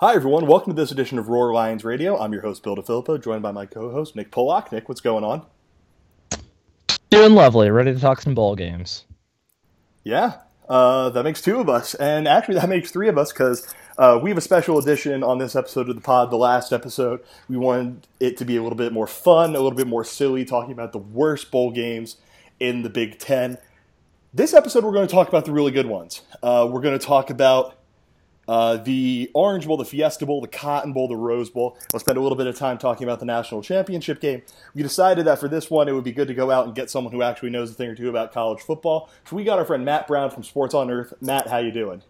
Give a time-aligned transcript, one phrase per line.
[0.00, 0.46] Hi, everyone.
[0.46, 2.16] Welcome to this edition of Roar Lions Radio.
[2.16, 4.70] I'm your host, Bill DiFilippo, joined by my co host, Nick Polak.
[4.70, 5.44] Nick, what's going on?
[7.10, 7.68] Doing lovely.
[7.68, 9.06] Ready to talk some ball games.
[10.04, 10.34] Yeah,
[10.68, 11.96] uh, that makes two of us.
[11.96, 15.38] And actually, that makes three of us because uh, we have a special edition on
[15.38, 17.18] this episode of the pod, the last episode.
[17.48, 20.44] We wanted it to be a little bit more fun, a little bit more silly,
[20.44, 22.18] talking about the worst bowl games
[22.60, 23.58] in the Big Ten.
[24.32, 26.20] This episode, we're going to talk about the really good ones.
[26.40, 27.77] Uh, we're going to talk about
[28.48, 31.76] uh, the Orange Bowl, the Fiesta Bowl, the Cotton Bowl, the Rose Bowl.
[31.92, 34.42] We'll spend a little bit of time talking about the national championship game.
[34.74, 36.90] We decided that for this one, it would be good to go out and get
[36.90, 39.10] someone who actually knows a thing or two about college football.
[39.28, 41.12] So we got our friend Matt Brown from Sports on Earth.
[41.20, 42.02] Matt, how you doing?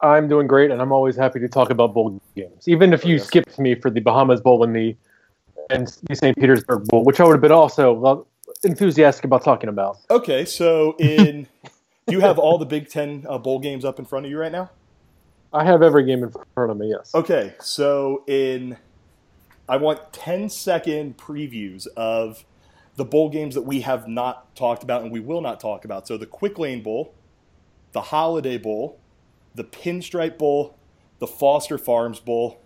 [0.00, 3.18] I'm doing great, and I'm always happy to talk about bowl games, even if you
[3.18, 4.94] skipped me for the Bahamas Bowl and the
[5.70, 6.36] and the St.
[6.36, 8.26] Petersburg Bowl, which I would have been also
[8.64, 9.96] enthusiastic about talking about.
[10.10, 11.46] Okay, so in
[12.06, 14.38] do you have all the Big Ten uh, bowl games up in front of you
[14.38, 14.70] right now?
[15.54, 16.90] I have every game in front of me.
[16.90, 17.14] Yes.
[17.14, 18.76] Okay, so in
[19.68, 22.44] I want 10 second previews of
[22.96, 26.08] the bowl games that we have not talked about and we will not talk about.
[26.08, 27.14] So the Quick Lane Bowl,
[27.92, 28.98] the Holiday Bowl,
[29.54, 30.76] the Pinstripe Bowl,
[31.20, 32.60] the Foster Farms Bowl,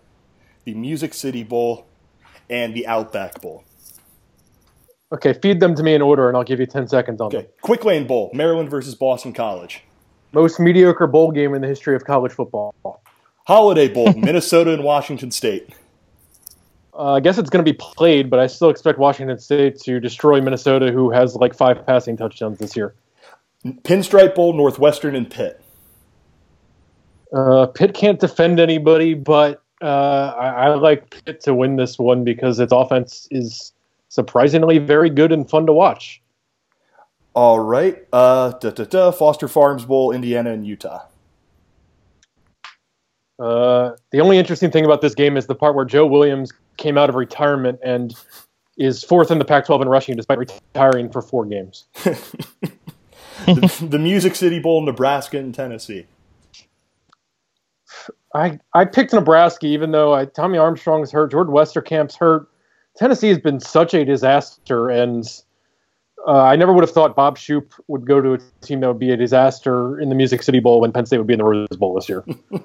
[0.65, 1.85] the Music City Bowl,
[2.49, 3.63] and the Outback Bowl.
[5.11, 7.37] Okay, feed them to me in order, and I'll give you 10 seconds on Okay,
[7.37, 7.47] them.
[7.61, 9.83] Quick Lane Bowl, Maryland versus Boston College.
[10.31, 12.73] Most mediocre bowl game in the history of college football.
[13.47, 15.69] Holiday Bowl, Minnesota and Washington State.
[16.93, 19.99] Uh, I guess it's going to be played, but I still expect Washington State to
[19.99, 22.93] destroy Minnesota, who has like five passing touchdowns this year.
[23.65, 25.61] Pinstripe Bowl, Northwestern and Pitt.
[27.33, 32.23] Uh, Pitt can't defend anybody, but uh, I, I like Pitt to win this one
[32.23, 33.73] because its offense is
[34.09, 36.21] surprisingly very good and fun to watch.
[37.39, 38.05] All right.
[38.11, 41.05] Uh, da, da, da, Foster Farms Bowl, Indiana and Utah.
[43.39, 46.97] Uh, the only interesting thing about this game is the part where Joe Williams came
[46.97, 48.13] out of retirement and
[48.77, 51.85] is fourth in the Pac-12 in rushing despite retiring for four games.
[52.03, 56.07] the, the Music City Bowl, Nebraska and Tennessee.
[58.35, 62.49] I I picked Nebraska even though I, Tommy Armstrong's hurt, Jordan Westerkamp's hurt.
[62.97, 65.23] Tennessee has been such a disaster, and
[66.27, 68.99] uh, I never would have thought Bob Shoop would go to a team that would
[68.99, 71.45] be a disaster in the Music City Bowl when Penn State would be in the
[71.45, 72.23] Rose Bowl this year.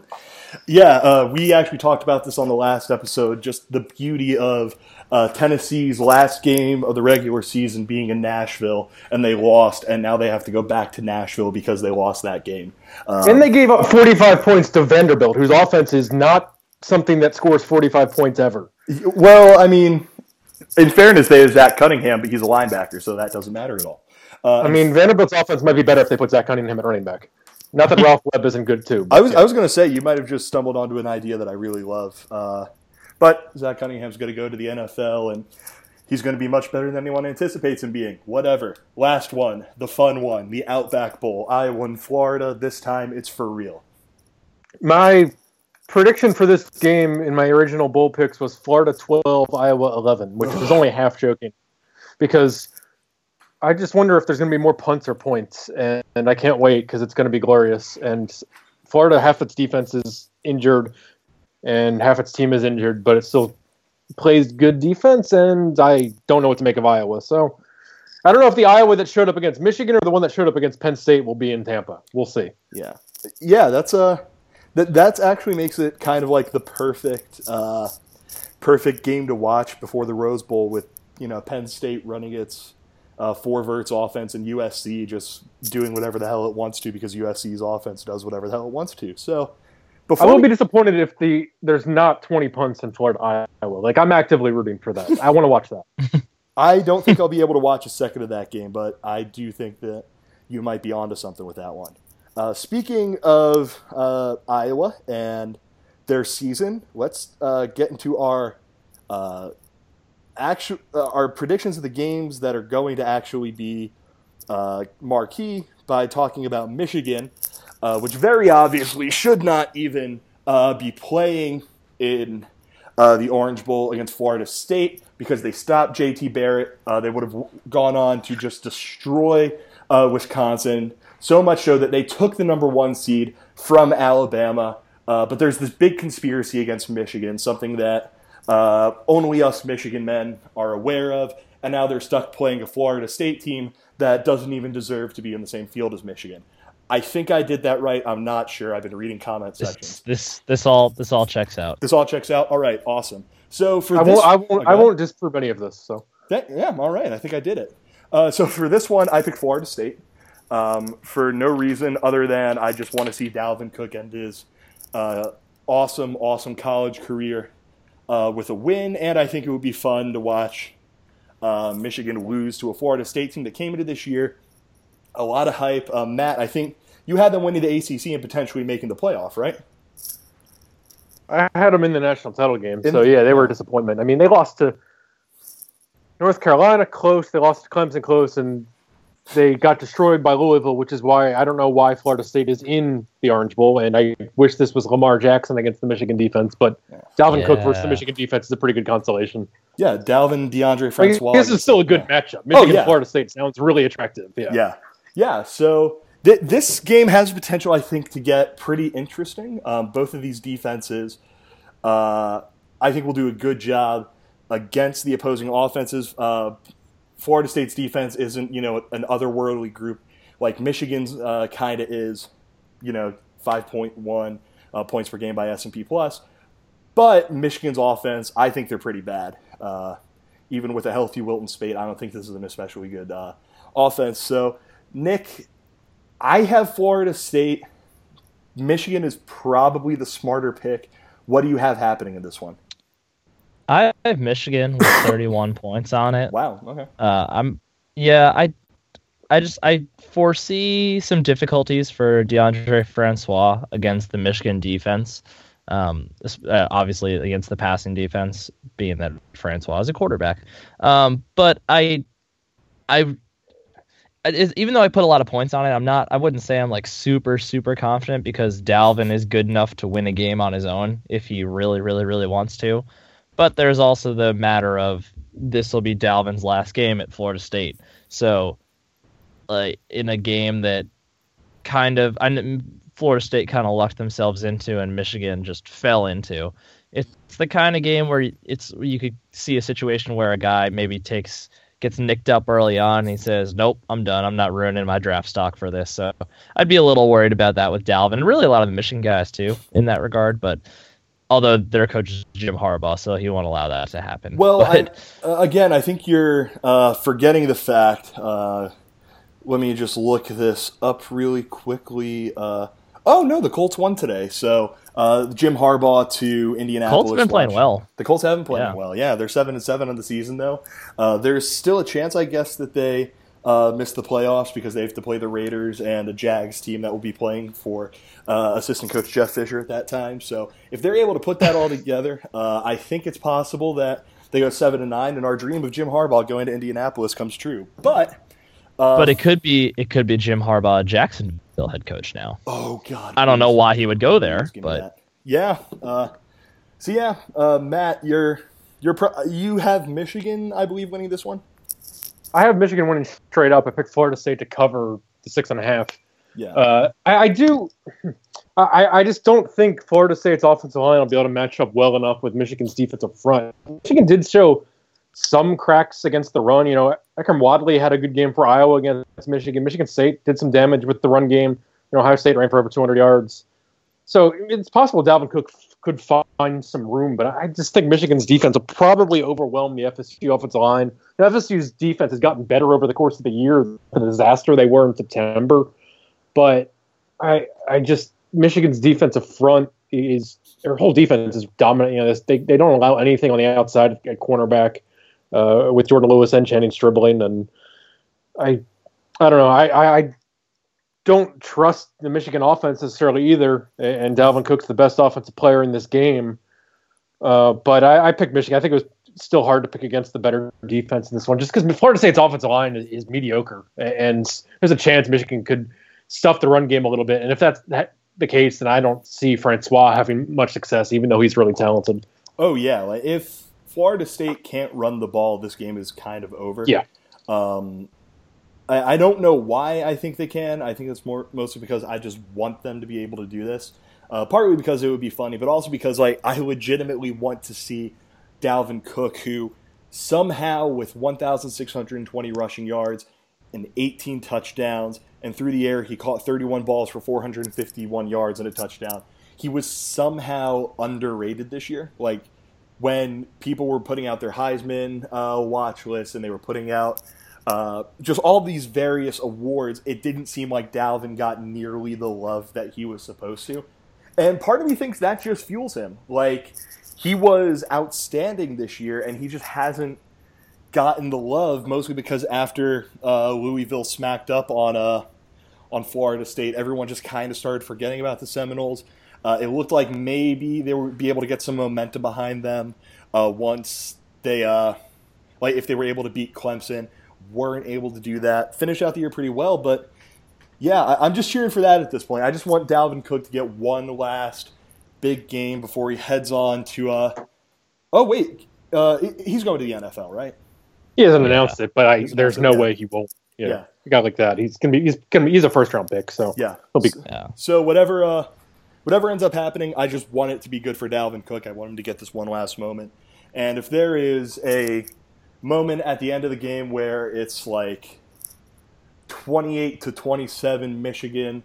[0.67, 3.43] Yeah, uh, we actually talked about this on the last episode.
[3.43, 4.75] Just the beauty of
[5.11, 10.03] uh, Tennessee's last game of the regular season being in Nashville, and they lost, and
[10.03, 12.73] now they have to go back to Nashville because they lost that game.
[13.07, 17.35] Um, and they gave up 45 points to Vanderbilt, whose offense is not something that
[17.35, 18.71] scores 45 points ever.
[19.17, 20.07] well, I mean,
[20.77, 23.85] in fairness, they have Zach Cunningham, but he's a linebacker, so that doesn't matter at
[23.85, 24.05] all.
[24.43, 27.05] Uh, I mean, Vanderbilt's offense might be better if they put Zach Cunningham at running
[27.05, 27.31] back.
[27.73, 29.07] Not that Ralph Webb isn't good too.
[29.11, 31.37] I was I was going to say you might have just stumbled onto an idea
[31.39, 32.25] that I really love.
[32.31, 32.67] Uh,
[33.19, 35.45] but Zach Cunningham's going to go to the NFL and
[36.09, 38.21] he's going to be much better than anyone anticipates him being.
[38.27, 38.77] Whatever.
[38.95, 42.55] Last one, the fun one, the Outback Bowl, Iowa and Florida.
[42.55, 43.83] This time it's for real.
[44.81, 45.33] My
[45.89, 50.53] prediction for this game in my original bowl picks was Florida 12, Iowa 11, which
[50.55, 51.53] was only half joking
[52.19, 52.69] because
[53.63, 56.35] I just wonder if there's going to be more punts or points, and, and I
[56.35, 57.97] can't wait because it's going to be glorious.
[57.99, 58.33] And
[58.87, 60.95] Florida, half its defense is injured,
[61.65, 63.57] and half its team is injured, but it still
[64.17, 65.33] plays good defense.
[65.33, 67.23] And I don't know what to make of Iowa.
[67.23, 67.59] So
[68.27, 70.33] I don't know if the Iowa that showed up against Michigan or the one that
[70.33, 72.03] showed up against Penn State will be in Tampa.
[72.13, 72.51] We'll see.
[72.73, 72.95] Yeah,
[73.41, 73.69] yeah.
[73.69, 74.27] That's a
[74.75, 77.89] that that's actually makes it kind of like the perfect uh,
[78.61, 80.87] perfect game to watch before the Rose Bowl with
[81.19, 82.75] you know Penn State running its
[83.19, 87.15] uh, four verts offense and USC just doing whatever the hell it wants to because
[87.15, 89.15] USC's offense does whatever the hell it wants to.
[89.17, 89.55] So
[90.21, 93.79] I won't be disappointed if the there's not 20 punts in Florida Iowa.
[93.79, 95.21] Like I'm actively rooting for that.
[95.21, 96.23] I want to watch that.
[96.57, 99.25] I don't think I'll be able to watch a second of that game, but I
[99.25, 100.05] do think that
[100.49, 101.95] you might be onto something with that one.
[102.37, 105.59] Uh, speaking of uh, Iowa and
[106.07, 108.57] their season, let's uh, get into our
[110.37, 113.93] actual our predictions of the games that are going to actually be
[114.49, 117.31] uh, marquee by talking about Michigan,
[117.83, 121.63] uh, which very obviously should not even uh, be playing
[121.99, 122.47] in
[122.97, 126.79] uh, the Orange Bowl against Florida State because they stopped JT Barrett.
[126.87, 127.35] Uh, they would have
[127.69, 129.53] gone on to just destroy
[129.91, 130.93] uh, Wisconsin,
[131.25, 134.77] so much so that they took the number one seed from Alabama.
[135.07, 138.13] but there's this big conspiracy against Michigan, something that
[138.47, 141.33] uh, only us Michigan men are aware of,
[141.63, 145.33] and now they're stuck playing a Florida State team that doesn't even deserve to be
[145.33, 146.43] in the same field as Michigan.
[146.91, 148.03] I think I did that right.
[148.05, 148.75] I'm not sure.
[148.75, 150.01] I've been reading comment This, sections.
[150.05, 151.81] this this all this all checks out.
[151.81, 152.49] This all checks out.
[152.51, 153.25] All right, awesome.
[153.49, 154.27] So for I this, won't.
[154.27, 154.51] I won't.
[154.53, 154.65] Okay.
[154.67, 155.77] I won't disprove any of this.
[155.77, 157.11] So That- yeah, all right.
[157.11, 157.75] I think I did it.
[158.13, 159.99] Uh, so for this one, I picked Florida State
[160.51, 164.45] um, for no reason other than I just want to see Dalvin Cook end his
[164.93, 165.31] uh,
[165.67, 167.51] awesome, awesome college career
[168.09, 170.75] uh, with a win, and I think it would be fun to watch
[171.43, 174.37] uh, Michigan lose to a Florida State team that came into this year.
[175.15, 175.89] A lot of hype.
[175.93, 176.77] Uh, Matt, I think
[177.07, 179.59] you had them winning the ACC and potentially making the playoff, right?
[181.29, 182.81] I had them in the national title game.
[182.85, 184.01] In- so yeah, they were a disappointment.
[184.01, 184.75] I mean, they lost to
[186.21, 187.31] North Carolina close.
[187.31, 188.67] They lost to Clemson close, and
[189.33, 192.63] they got destroyed by Louisville, which is why I don't know why Florida State is
[192.63, 193.79] in the Orange Bowl.
[193.79, 196.79] And I wish this was Lamar Jackson against the Michigan defense, but
[197.17, 199.49] Dalvin Cook versus the Michigan defense is a pretty good consolation.
[199.79, 201.33] Yeah, Dalvin, Deondre I mean, Francois.
[201.33, 202.45] this is still a good matchup.
[202.45, 202.85] Michigan yeah.
[202.85, 204.31] Florida State sounds really attractive.
[204.37, 204.53] Yeah.
[204.53, 204.75] Yeah,
[205.15, 205.43] yeah.
[205.43, 209.61] So th- this game has potential, I think, to get pretty interesting.
[209.65, 211.17] Um, both of these defenses,
[211.83, 212.43] uh,
[212.79, 214.11] I think, will do a good job
[214.51, 216.15] against the opposing offenses.
[216.19, 216.57] Uh,
[217.17, 220.01] Florida State's defense isn't, you know, an otherworldly group
[220.41, 222.29] like Michigan's uh, kind of is.
[222.83, 224.41] You know, five point one
[224.75, 226.21] uh, points per game by S and P plus.
[226.95, 229.39] But Michigan's offense, I think they're pretty bad.
[229.59, 229.97] Uh,
[230.51, 233.33] even with a healthy Wilton Speight, I don't think this is an especially good uh,
[233.75, 234.19] offense.
[234.19, 234.59] So,
[234.93, 235.47] Nick,
[236.21, 237.63] I have Florida State.
[238.55, 240.91] Michigan is probably the smarter pick.
[241.25, 242.59] What do you have happening in this one?
[243.69, 246.33] I have Michigan with 31 points on it.
[246.33, 246.61] Wow.
[246.67, 246.87] Okay.
[246.99, 247.61] Uh, I'm
[247.97, 248.53] yeah, I
[249.31, 255.23] I just I foresee some difficulties for Deondre Francois against the Michigan defense.
[255.69, 256.11] Um,
[256.47, 260.41] uh, obviously against the passing defense, being that Francois is a quarterback.
[260.81, 262.05] Um, but I,
[262.87, 263.17] I,
[264.27, 266.09] it- even though I put a lot of points on it, I'm not.
[266.11, 270.07] I wouldn't say I'm like super super confident because Dalvin is good enough to win
[270.07, 272.85] a game on his own if he really really really wants to.
[273.37, 277.81] But there's also the matter of this will be Dalvin's last game at Florida State.
[278.09, 278.59] So,
[279.49, 280.87] like in a game that
[281.65, 282.61] kind of I
[282.95, 286.53] Florida State kind of lucked themselves into and Michigan just fell into.
[286.93, 290.69] It's the kind of game where it's you could see a situation where a guy
[290.69, 291.49] maybe takes
[291.81, 294.25] gets nicked up early on and he says, "Nope, I'm done.
[294.25, 296.13] I'm not ruining my draft stock for this." So
[296.57, 298.75] I'd be a little worried about that with Dalvin and really a lot of the
[298.75, 300.41] Michigan guys too in that regard.
[300.41, 300.61] But
[301.35, 304.37] although their coach is Jim Harbaugh, so he won't allow that to happen.
[304.37, 304.87] Well, I,
[305.23, 308.13] uh, again, I think you're uh, forgetting the fact.
[308.17, 308.71] Uh,
[309.45, 312.33] let me just look this up really quickly.
[312.37, 312.69] Uh,
[313.05, 314.29] oh no, the Colts won today.
[314.29, 317.09] So uh, Jim Harbaugh to Indianapolis.
[317.11, 317.87] Colts been playing well.
[317.97, 318.75] The Colts haven't playing Yeah.
[318.75, 318.97] well.
[318.97, 320.63] Yeah, they're seven and seven on the season though.
[320.99, 323.13] Uh, there's still a chance, I guess, that they
[323.45, 326.81] uh, miss the playoffs because they have to play the Raiders and the Jags team
[326.83, 327.93] that will be playing for
[328.27, 330.21] uh, assistant coach Jeff Fisher at that time.
[330.21, 334.07] So if they're able to put that all together, uh, I think it's possible that
[334.31, 337.37] they go seven and nine, and our dream of Jim Harbaugh going to Indianapolis comes
[337.37, 337.69] true.
[337.83, 338.11] But
[338.79, 342.39] uh, but it could be it could be Jim Harbaugh, Jacksonville head coach now.
[342.47, 344.99] oh god, I don't know why he would go there, Please give me but that.
[345.23, 345.59] yeah.
[345.83, 346.09] Uh,
[346.79, 348.41] so yeah, uh, Matt, you're
[348.81, 351.41] you're pro- you have Michigan, I believe, winning this one.
[352.35, 353.67] I have Michigan winning straight up.
[353.67, 355.87] I picked Florida State to cover the six and a half.
[356.37, 356.49] Yeah.
[356.49, 357.71] Uh, I, I do.
[358.57, 361.75] I, I just don't think Florida State's offensive line will be able to match up
[361.75, 363.55] well enough with Michigan's defensive front.
[363.83, 364.65] Michigan did show
[365.13, 366.67] some cracks against the run.
[366.67, 369.65] You know, Akrum Wadley had a good game for Iowa against Michigan.
[369.65, 371.51] Michigan State did some damage with the run game.
[371.51, 371.59] You
[371.99, 373.45] know, Ohio State ran for over 200 yards.
[374.07, 375.51] So it's possible Dalvin Cook
[375.85, 380.35] could find some room, but I just think Michigan's defense will probably overwhelm the FSU
[380.35, 380.91] offensive line.
[381.19, 383.65] The FSU's defense has gotten better over the course of the year.
[383.93, 385.67] The disaster they were in September,
[386.33, 386.73] but
[387.21, 391.95] I I just Michigan's defensive front is their whole defense is dominant.
[391.95, 394.79] You know, they they don't allow anything on the outside at cornerback
[395.35, 397.47] uh, with Jourdan Lewis and Channing Stribling, and
[398.41, 398.61] I
[399.21, 399.49] I don't know.
[399.49, 400.15] I, I, I
[401.05, 403.69] don't trust the Michigan offense necessarily either.
[403.79, 406.39] And Dalvin Cook's the best offensive player in this game.
[407.21, 408.57] Uh, but I, I picked Michigan.
[408.57, 408.85] I think it was
[409.17, 412.19] still hard to pick against the better defense in this one, just because Florida State's
[412.19, 415.71] offensive line is, is mediocre, and there's a chance Michigan could
[416.09, 417.23] stuff the run game a little bit.
[417.23, 421.09] And if that's that, the case, then I don't see Francois having much success, even
[421.09, 422.07] though he's really talented.
[422.39, 426.33] Oh yeah, like if Florida State can't run the ball, this game is kind of
[426.35, 426.65] over.
[426.67, 426.85] Yeah.
[427.29, 427.89] Um,
[428.69, 430.63] I, I don't know why I think they can.
[430.63, 433.45] I think it's more mostly because I just want them to be able to do
[433.45, 433.73] this.
[434.11, 437.55] Uh, partly because it would be funny, but also because like I legitimately want to
[437.55, 437.95] see
[438.41, 439.55] Dalvin Cook, who
[439.91, 443.07] somehow with 1,620 rushing yards
[443.53, 445.01] and 18 touchdowns.
[445.23, 449.03] And through the air, he caught 31 balls for 451 yards and a touchdown.
[449.37, 451.93] He was somehow underrated this year.
[451.99, 452.25] Like
[452.79, 457.01] when people were putting out their Heisman uh, watch list and they were putting out
[457.47, 462.53] uh, just all these various awards, it didn't seem like Dalvin got nearly the love
[462.55, 463.65] that he was supposed to.
[464.17, 465.99] And part of me thinks that just fuels him.
[466.09, 466.55] Like,
[466.97, 469.99] he was outstanding this year, and he just hasn't
[470.73, 475.05] gotten the love, mostly because after uh, Louisville smacked up on uh,
[475.71, 478.85] on Florida State, everyone just kind of started forgetting about the Seminoles.
[479.25, 482.75] Uh, it looked like maybe they would be able to get some momentum behind them
[483.13, 484.75] uh, once they, uh,
[485.41, 486.89] like, if they were able to beat Clemson.
[487.31, 488.55] Weren't able to do that.
[488.55, 489.91] Finish out the year pretty well, but
[490.59, 492.25] yeah, I, am just cheering for that at this point.
[492.25, 494.51] I just want Dalvin Cook to get one last
[495.01, 496.91] big game before he heads on to.
[496.91, 497.25] Uh,
[497.93, 500.35] oh wait, uh, he's going to the NFL, right?
[500.97, 503.13] He hasn't announced it, but I, there's no way he won't.
[503.37, 505.75] Yeah, yeah, a guy like that, he's gonna be he's gonna be he's a first
[505.75, 506.91] round pick, so yeah, he'll be.
[507.07, 507.29] Yeah.
[507.35, 508.27] So whatever uh,
[508.85, 511.47] whatever ends up happening, I just want it to be good for Dalvin Cook.
[511.47, 512.93] I want him to get this one last moment,
[513.35, 514.87] and if there is a
[515.45, 517.99] moment at the end of the game where it's like
[519.09, 521.43] 28 to 27 Michigan.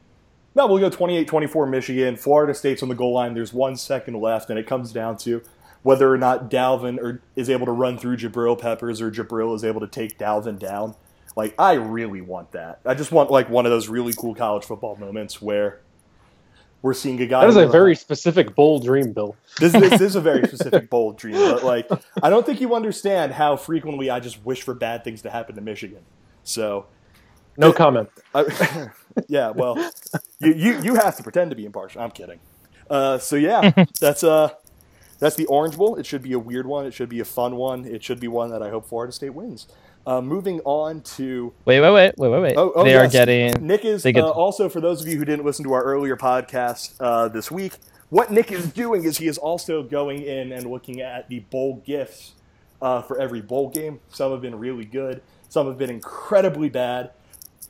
[0.56, 2.16] No, we'll go 28 24 Michigan.
[2.16, 3.34] Florida State's on the goal line.
[3.34, 5.44] There's one second left, and it comes down to
[5.84, 9.66] whether or not Dalvin or, is able to run through Jabril Peppers or Jabril is
[9.66, 10.96] able to take Dalvin down.
[11.36, 12.80] Like, I really want that.
[12.86, 15.82] I just want, like, one of those really cool college football moments where
[16.82, 17.42] we're seeing a guy.
[17.42, 19.36] That is a very specific bold dream, Bill.
[19.60, 21.90] This, this is a very specific bold dream, but like
[22.24, 25.56] I don't think you understand how frequently I just wish for bad things to happen
[25.56, 26.04] to Michigan.
[26.44, 26.86] So,
[27.58, 28.10] no comment.
[28.34, 28.90] I,
[29.28, 29.78] yeah, well,
[30.40, 32.02] you, you you have to pretend to be impartial.
[32.02, 32.40] I'm kidding.
[32.90, 34.50] Uh, so yeah, that's uh
[35.20, 35.96] that's the Orange Bowl.
[35.98, 36.86] It should be a weird one.
[36.86, 37.86] It should be a fun one.
[37.86, 39.68] It should be one that I hope Florida State wins.
[40.10, 42.58] Uh, moving on to wait, wait, wait, wait, wait, wait.
[42.58, 43.06] Oh, oh they yes.
[43.06, 43.68] are getting.
[43.68, 44.18] Nick is get...
[44.18, 47.52] uh, also for those of you who didn't listen to our earlier podcast uh, this
[47.52, 47.74] week.
[48.10, 51.84] What Nick is doing is he is also going in and looking at the bowl
[51.86, 52.34] gifts
[52.82, 54.00] uh, for every bowl game.
[54.10, 55.22] Some have been really good.
[55.48, 57.12] Some have been incredibly bad.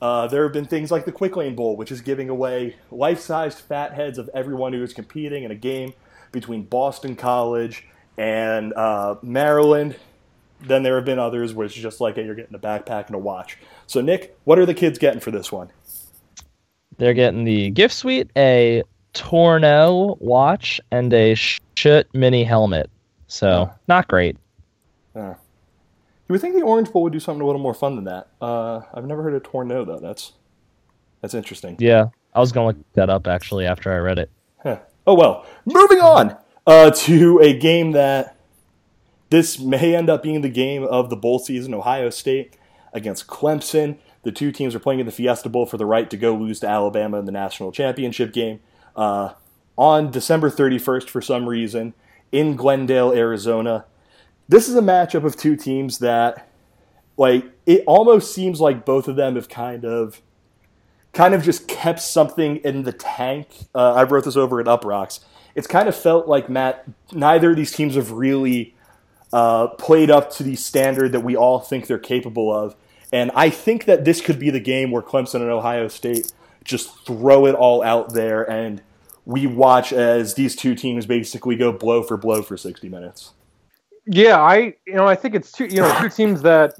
[0.00, 3.58] Uh, there have been things like the Quick Lane Bowl, which is giving away life-sized
[3.58, 5.92] fat heads of everyone who is competing in a game
[6.32, 9.96] between Boston College and uh, Maryland
[10.62, 13.14] then there have been others where it's just like, hey, you're getting a backpack and
[13.14, 13.58] a watch.
[13.86, 15.70] So, Nick, what are the kids getting for this one?
[16.98, 18.82] They're getting the gift suite, a
[19.14, 22.90] Tourneau watch, and a Schutt mini helmet.
[23.26, 23.74] So, oh.
[23.88, 24.36] not great.
[25.14, 25.34] Yeah.
[26.28, 28.28] You would think the Orange Bowl would do something a little more fun than that.
[28.40, 29.98] Uh, I've never heard of Tourneau, though.
[29.98, 30.32] That's
[31.22, 31.76] that's interesting.
[31.78, 34.30] Yeah, I was going to look that up, actually, after I read it.
[34.62, 34.78] Huh.
[35.06, 35.44] Oh, well.
[35.64, 36.36] Moving on
[36.66, 38.36] uh, to a game that
[39.30, 41.72] this may end up being the game of the bowl season.
[41.72, 42.56] Ohio State
[42.92, 43.96] against Clemson.
[44.22, 46.60] The two teams are playing in the Fiesta Bowl for the right to go lose
[46.60, 48.60] to Alabama in the national championship game
[48.96, 49.32] uh,
[49.78, 51.94] on December 31st for some reason
[52.32, 53.86] in Glendale, Arizona.
[54.48, 56.48] This is a matchup of two teams that,
[57.16, 60.20] like, it almost seems like both of them have kind of,
[61.12, 63.48] kind of just kept something in the tank.
[63.74, 65.20] Uh, I wrote this over at Uproxx.
[65.54, 66.84] It's kind of felt like Matt.
[67.12, 68.74] Neither of these teams have really
[69.32, 72.76] uh, played up to the standard that we all think they're capable of.
[73.12, 76.32] And I think that this could be the game where Clemson and Ohio State
[76.64, 78.82] just throw it all out there and
[79.24, 83.32] we watch as these two teams basically go blow for blow for 60 minutes.
[84.06, 86.74] Yeah, I you know I think it's two you know two teams that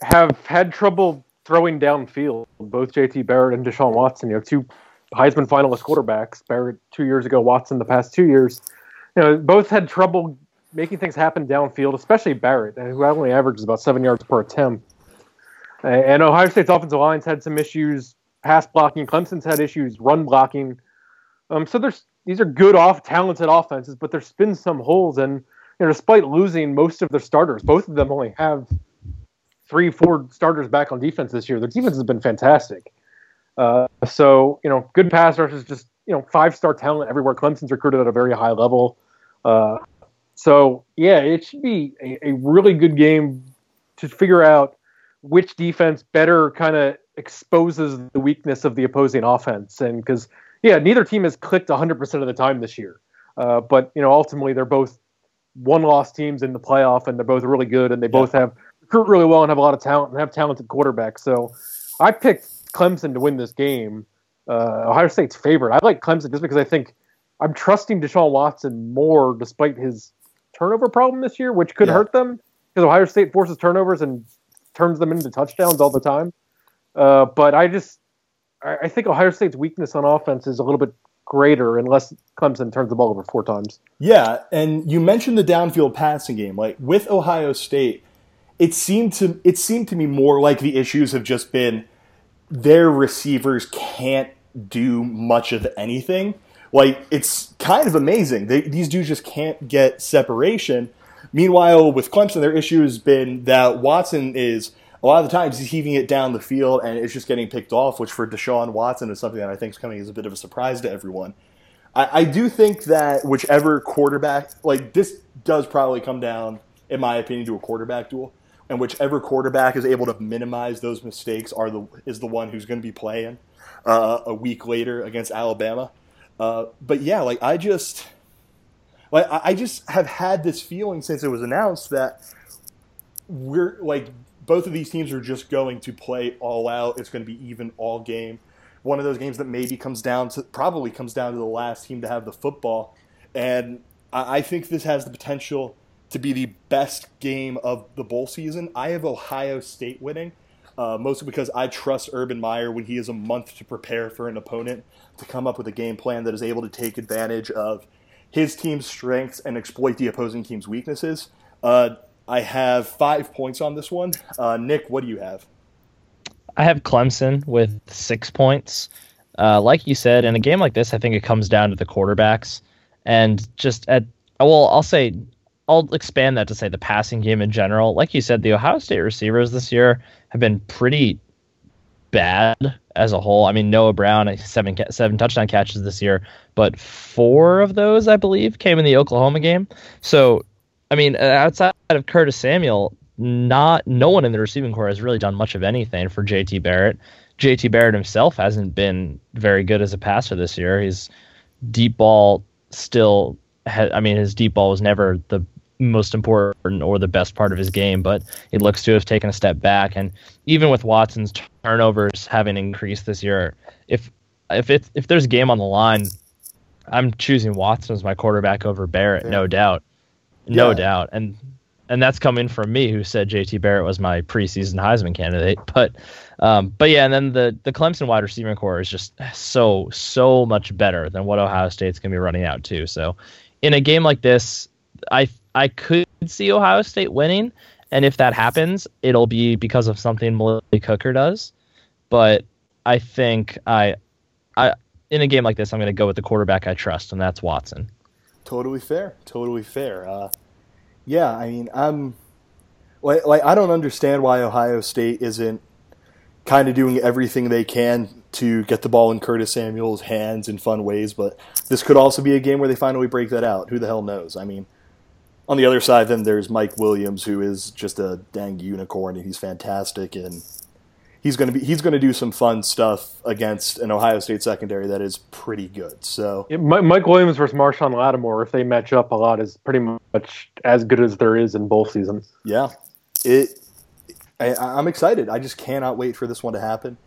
[0.00, 2.46] have had trouble throwing downfield.
[2.60, 4.64] Both JT Barrett and Deshaun Watson, you know, two
[5.14, 6.46] Heisman finalist quarterbacks.
[6.46, 8.62] Barrett two years ago, Watson the past two years.
[9.16, 10.38] You know, both had trouble
[10.72, 14.92] making things happen downfield, especially Barrett, who only averages about seven yards per attempt.
[15.82, 19.06] And Ohio State's offensive line's had some issues pass blocking.
[19.06, 20.78] Clemson's had issues run blocking.
[21.50, 25.18] Um, so there's these are good off talented offenses, but there's been some holes.
[25.18, 25.34] And
[25.80, 28.68] you know, despite losing most of their starters, both of them only have
[29.68, 31.58] three, four starters back on defense this year.
[31.58, 32.92] Their defense has been fantastic.
[33.56, 37.34] Uh, so you know, good pass rushers, just you know, five star talent everywhere.
[37.34, 38.96] Clemson's recruited at a very high level.
[39.44, 39.78] Uh,
[40.34, 43.44] so yeah, it should be a, a really good game
[43.96, 44.76] to figure out
[45.22, 49.80] which defense better kind of exposes the weakness of the opposing offense.
[49.80, 50.28] And because
[50.62, 53.00] yeah, neither team has clicked 100% of the time this year.
[53.36, 54.98] Uh, but you know, ultimately they're both
[55.54, 58.12] one-loss teams in the playoff, and they're both really good, and they yeah.
[58.12, 61.20] both have recruit really well and have a lot of talent and have talented quarterbacks.
[61.20, 61.52] So
[62.00, 64.06] I picked Clemson to win this game.
[64.48, 65.74] Uh, Ohio State's favorite.
[65.74, 66.94] I like Clemson just because I think
[67.40, 70.12] I'm trusting Deshaun Watson more, despite his
[70.56, 71.94] turnover problem this year, which could yeah.
[71.94, 72.40] hurt them
[72.74, 74.24] because Ohio State forces turnovers and
[74.74, 76.32] turns them into touchdowns all the time.
[76.94, 77.98] Uh, but I just
[78.62, 80.94] I, I think Ohio State's weakness on offense is a little bit
[81.24, 83.80] greater unless Clemson turns the ball over four times.
[83.98, 86.56] Yeah, and you mentioned the downfield passing game.
[86.56, 88.04] Like with Ohio State,
[88.58, 91.86] it seemed to it seemed to me more like the issues have just been
[92.50, 94.30] their receivers can't
[94.68, 96.34] do much of anything.
[96.72, 98.46] Like it's kind of amazing.
[98.46, 100.90] They, these dudes just can't get separation.
[101.32, 105.58] Meanwhile, with Clemson, their issue has been that Watson is a lot of the times
[105.58, 108.72] he's heaving it down the field and it's just getting picked off, which for Deshaun
[108.72, 110.90] Watson is something that I think is coming as a bit of a surprise to
[110.90, 111.34] everyone.
[111.94, 117.16] I, I do think that whichever quarterback, like this does probably come down, in my
[117.16, 118.32] opinion, to a quarterback duel.
[118.68, 122.64] And whichever quarterback is able to minimize those mistakes are the is the one who's
[122.64, 123.38] going to be playing
[123.84, 125.90] uh, a week later against Alabama.
[126.38, 128.06] Uh, but yeah, like I just,
[129.10, 132.20] like I just have had this feeling since it was announced that
[133.28, 134.08] we're like
[134.46, 136.98] both of these teams are just going to play all out.
[136.98, 138.38] It's going to be even all game.
[138.82, 141.86] One of those games that maybe comes down to probably comes down to the last
[141.86, 142.96] team to have the football,
[143.34, 143.80] and
[144.12, 145.76] I, I think this has the potential
[146.10, 148.68] to be the best game of the bowl season.
[148.74, 150.32] I have Ohio State winning,
[150.78, 154.28] uh, mostly because I trust Urban Meyer when he has a month to prepare for
[154.28, 154.84] an opponent
[155.18, 157.86] to come up with a game plan that is able to take advantage of
[158.30, 161.28] his team's strengths and exploit the opposing team's weaknesses.
[161.62, 164.12] Uh, I have five points on this one.
[164.38, 165.46] Uh, Nick, what do you have?
[166.56, 168.88] I have Clemson with six points.
[169.38, 171.76] Uh, like you said, in a game like this, I think it comes down to
[171.76, 172.60] the quarterbacks.
[173.04, 174.04] And just at,
[174.38, 175.14] well, I'll say,
[175.68, 177.94] I'll expand that to say the passing game in general.
[177.94, 180.02] Like you said, the Ohio State receivers this year
[180.32, 181.18] have been pretty
[182.10, 182.56] bad
[182.96, 183.44] as a whole.
[183.44, 188.16] I mean, Noah Brown, seven seven touchdown catches this year, but four of those, I
[188.16, 189.68] believe, came in the Oklahoma game.
[190.00, 190.42] So
[190.90, 195.02] I mean, uh, outside of Curtis Samuel, not no one in the receiving corps has
[195.02, 196.96] really done much of anything for JT Barrett.
[197.38, 200.80] JT Barrett himself hasn't been very good as a passer this year.
[200.80, 201.10] His
[201.70, 203.36] deep ball still,
[203.66, 205.44] ha- I mean, his deep ball was never the
[205.90, 209.28] most important or the best part of his game, but it looks to have taken
[209.28, 209.96] a step back.
[209.96, 210.12] And
[210.46, 213.54] even with Watson's turnovers having increased this year,
[213.88, 214.10] if
[214.50, 216.06] if it, if there's a game on the line,
[216.88, 219.30] I'm choosing Watson as my quarterback over Barrett, yeah.
[219.30, 219.82] no doubt.
[220.46, 220.76] No yeah.
[220.76, 221.08] doubt.
[221.12, 221.36] And
[221.88, 225.58] and that's coming from me who said JT Barrett was my preseason Heisman candidate.
[225.74, 225.96] But
[226.38, 230.44] um, but yeah, and then the the Clemson wide receiver corps is just so so
[230.44, 232.86] much better than what Ohio State's gonna be running out to.
[232.86, 233.16] So
[233.62, 234.68] in a game like this,
[235.10, 237.52] I I could see Ohio State winning,
[237.90, 241.52] and if that happens, it'll be because of something Malik Hooker does.
[242.08, 242.44] But
[242.86, 243.96] I think I
[244.56, 244.74] I
[245.10, 247.20] in a game like this, I'm going to go with the quarterback I trust, and
[247.20, 247.90] that's Watson.
[248.44, 249.14] Totally fair.
[249.26, 250.08] Totally fair.
[250.08, 250.30] Uh,
[251.04, 252.14] yeah, I mean, I'm
[253.02, 255.60] like, like I don't understand why Ohio State isn't
[256.44, 260.58] kind of doing everything they can to get the ball in Curtis Samuel's hands in
[260.58, 261.38] fun ways, but
[261.68, 263.68] this could also be a game where they finally break that out.
[263.68, 264.36] Who the hell knows?
[264.36, 264.66] I mean,
[265.48, 269.24] on the other side, then there's Mike Williams, who is just a dang unicorn, and
[269.24, 270.42] he's fantastic, and
[271.22, 274.42] he's going to be he's going to do some fun stuff against an Ohio State
[274.42, 276.04] secondary that is pretty good.
[276.04, 279.80] So yeah, Mike Williams versus Marshon Lattimore, if they match up a lot, is pretty
[279.80, 282.32] much as good as there is in both seasons.
[282.44, 282.68] Yeah,
[283.24, 283.58] it.
[284.40, 285.28] I, am excited.
[285.28, 286.98] I just cannot wait for this one to happen.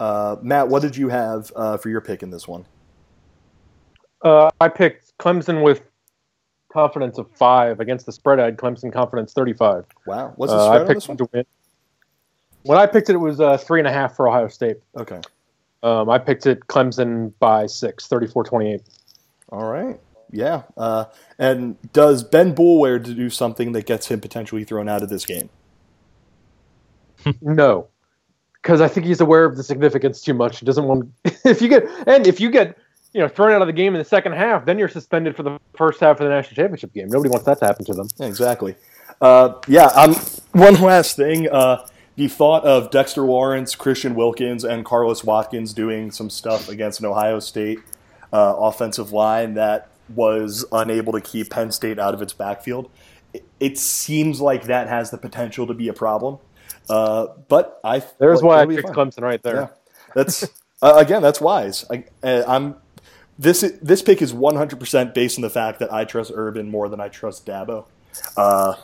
[0.00, 2.64] Uh, Matt, what did you have uh, for your pick in this one?
[4.22, 5.82] Uh, I picked Clemson with
[6.72, 8.40] confidence of five against the spread.
[8.40, 9.86] I had Clemson confidence 35.
[10.06, 11.44] Wow, what's the uh, spread I picked them to win.
[12.62, 14.78] When I picked it, it was uh, three and a half for Ohio State.
[14.96, 15.20] Okay.
[15.82, 18.82] Um, I picked it Clemson by six, 34-28.
[19.50, 19.98] All right.
[20.30, 20.62] Yeah.
[20.76, 21.06] Uh,
[21.38, 25.48] and does Ben Boulware do something that gets him potentially thrown out of this game?
[27.40, 27.88] no,
[28.62, 30.60] because I think he's aware of the significance too much.
[30.60, 31.12] He doesn't want.
[31.24, 32.76] if you get and if you get
[33.12, 35.42] you know thrown out of the game in the second half, then you're suspended for
[35.42, 37.08] the first half of the national championship game.
[37.08, 38.08] Nobody wants that to happen to them.
[38.18, 38.76] Yeah, exactly.
[39.20, 39.86] Uh, yeah.
[39.86, 40.14] Um.
[40.52, 41.48] One last thing.
[41.48, 46.98] Uh, the thought of Dexter Lawrence, Christian Wilkins, and Carlos Watkins doing some stuff against
[46.98, 47.78] an Ohio State
[48.32, 52.90] uh, offensive line that was unable to keep Penn State out of its backfield,
[53.32, 56.38] it, it seems like that has the potential to be a problem.
[56.88, 59.54] Uh, but I there's why I picked Clemson right there.
[59.54, 59.68] Yeah.
[60.14, 60.44] That's
[60.82, 61.84] uh, again that's wise.
[61.90, 62.74] I, uh,
[63.38, 67.00] this this pick is 100% based on the fact that I trust Urban more than
[67.00, 67.84] I trust Dabo.
[68.36, 68.74] Uh,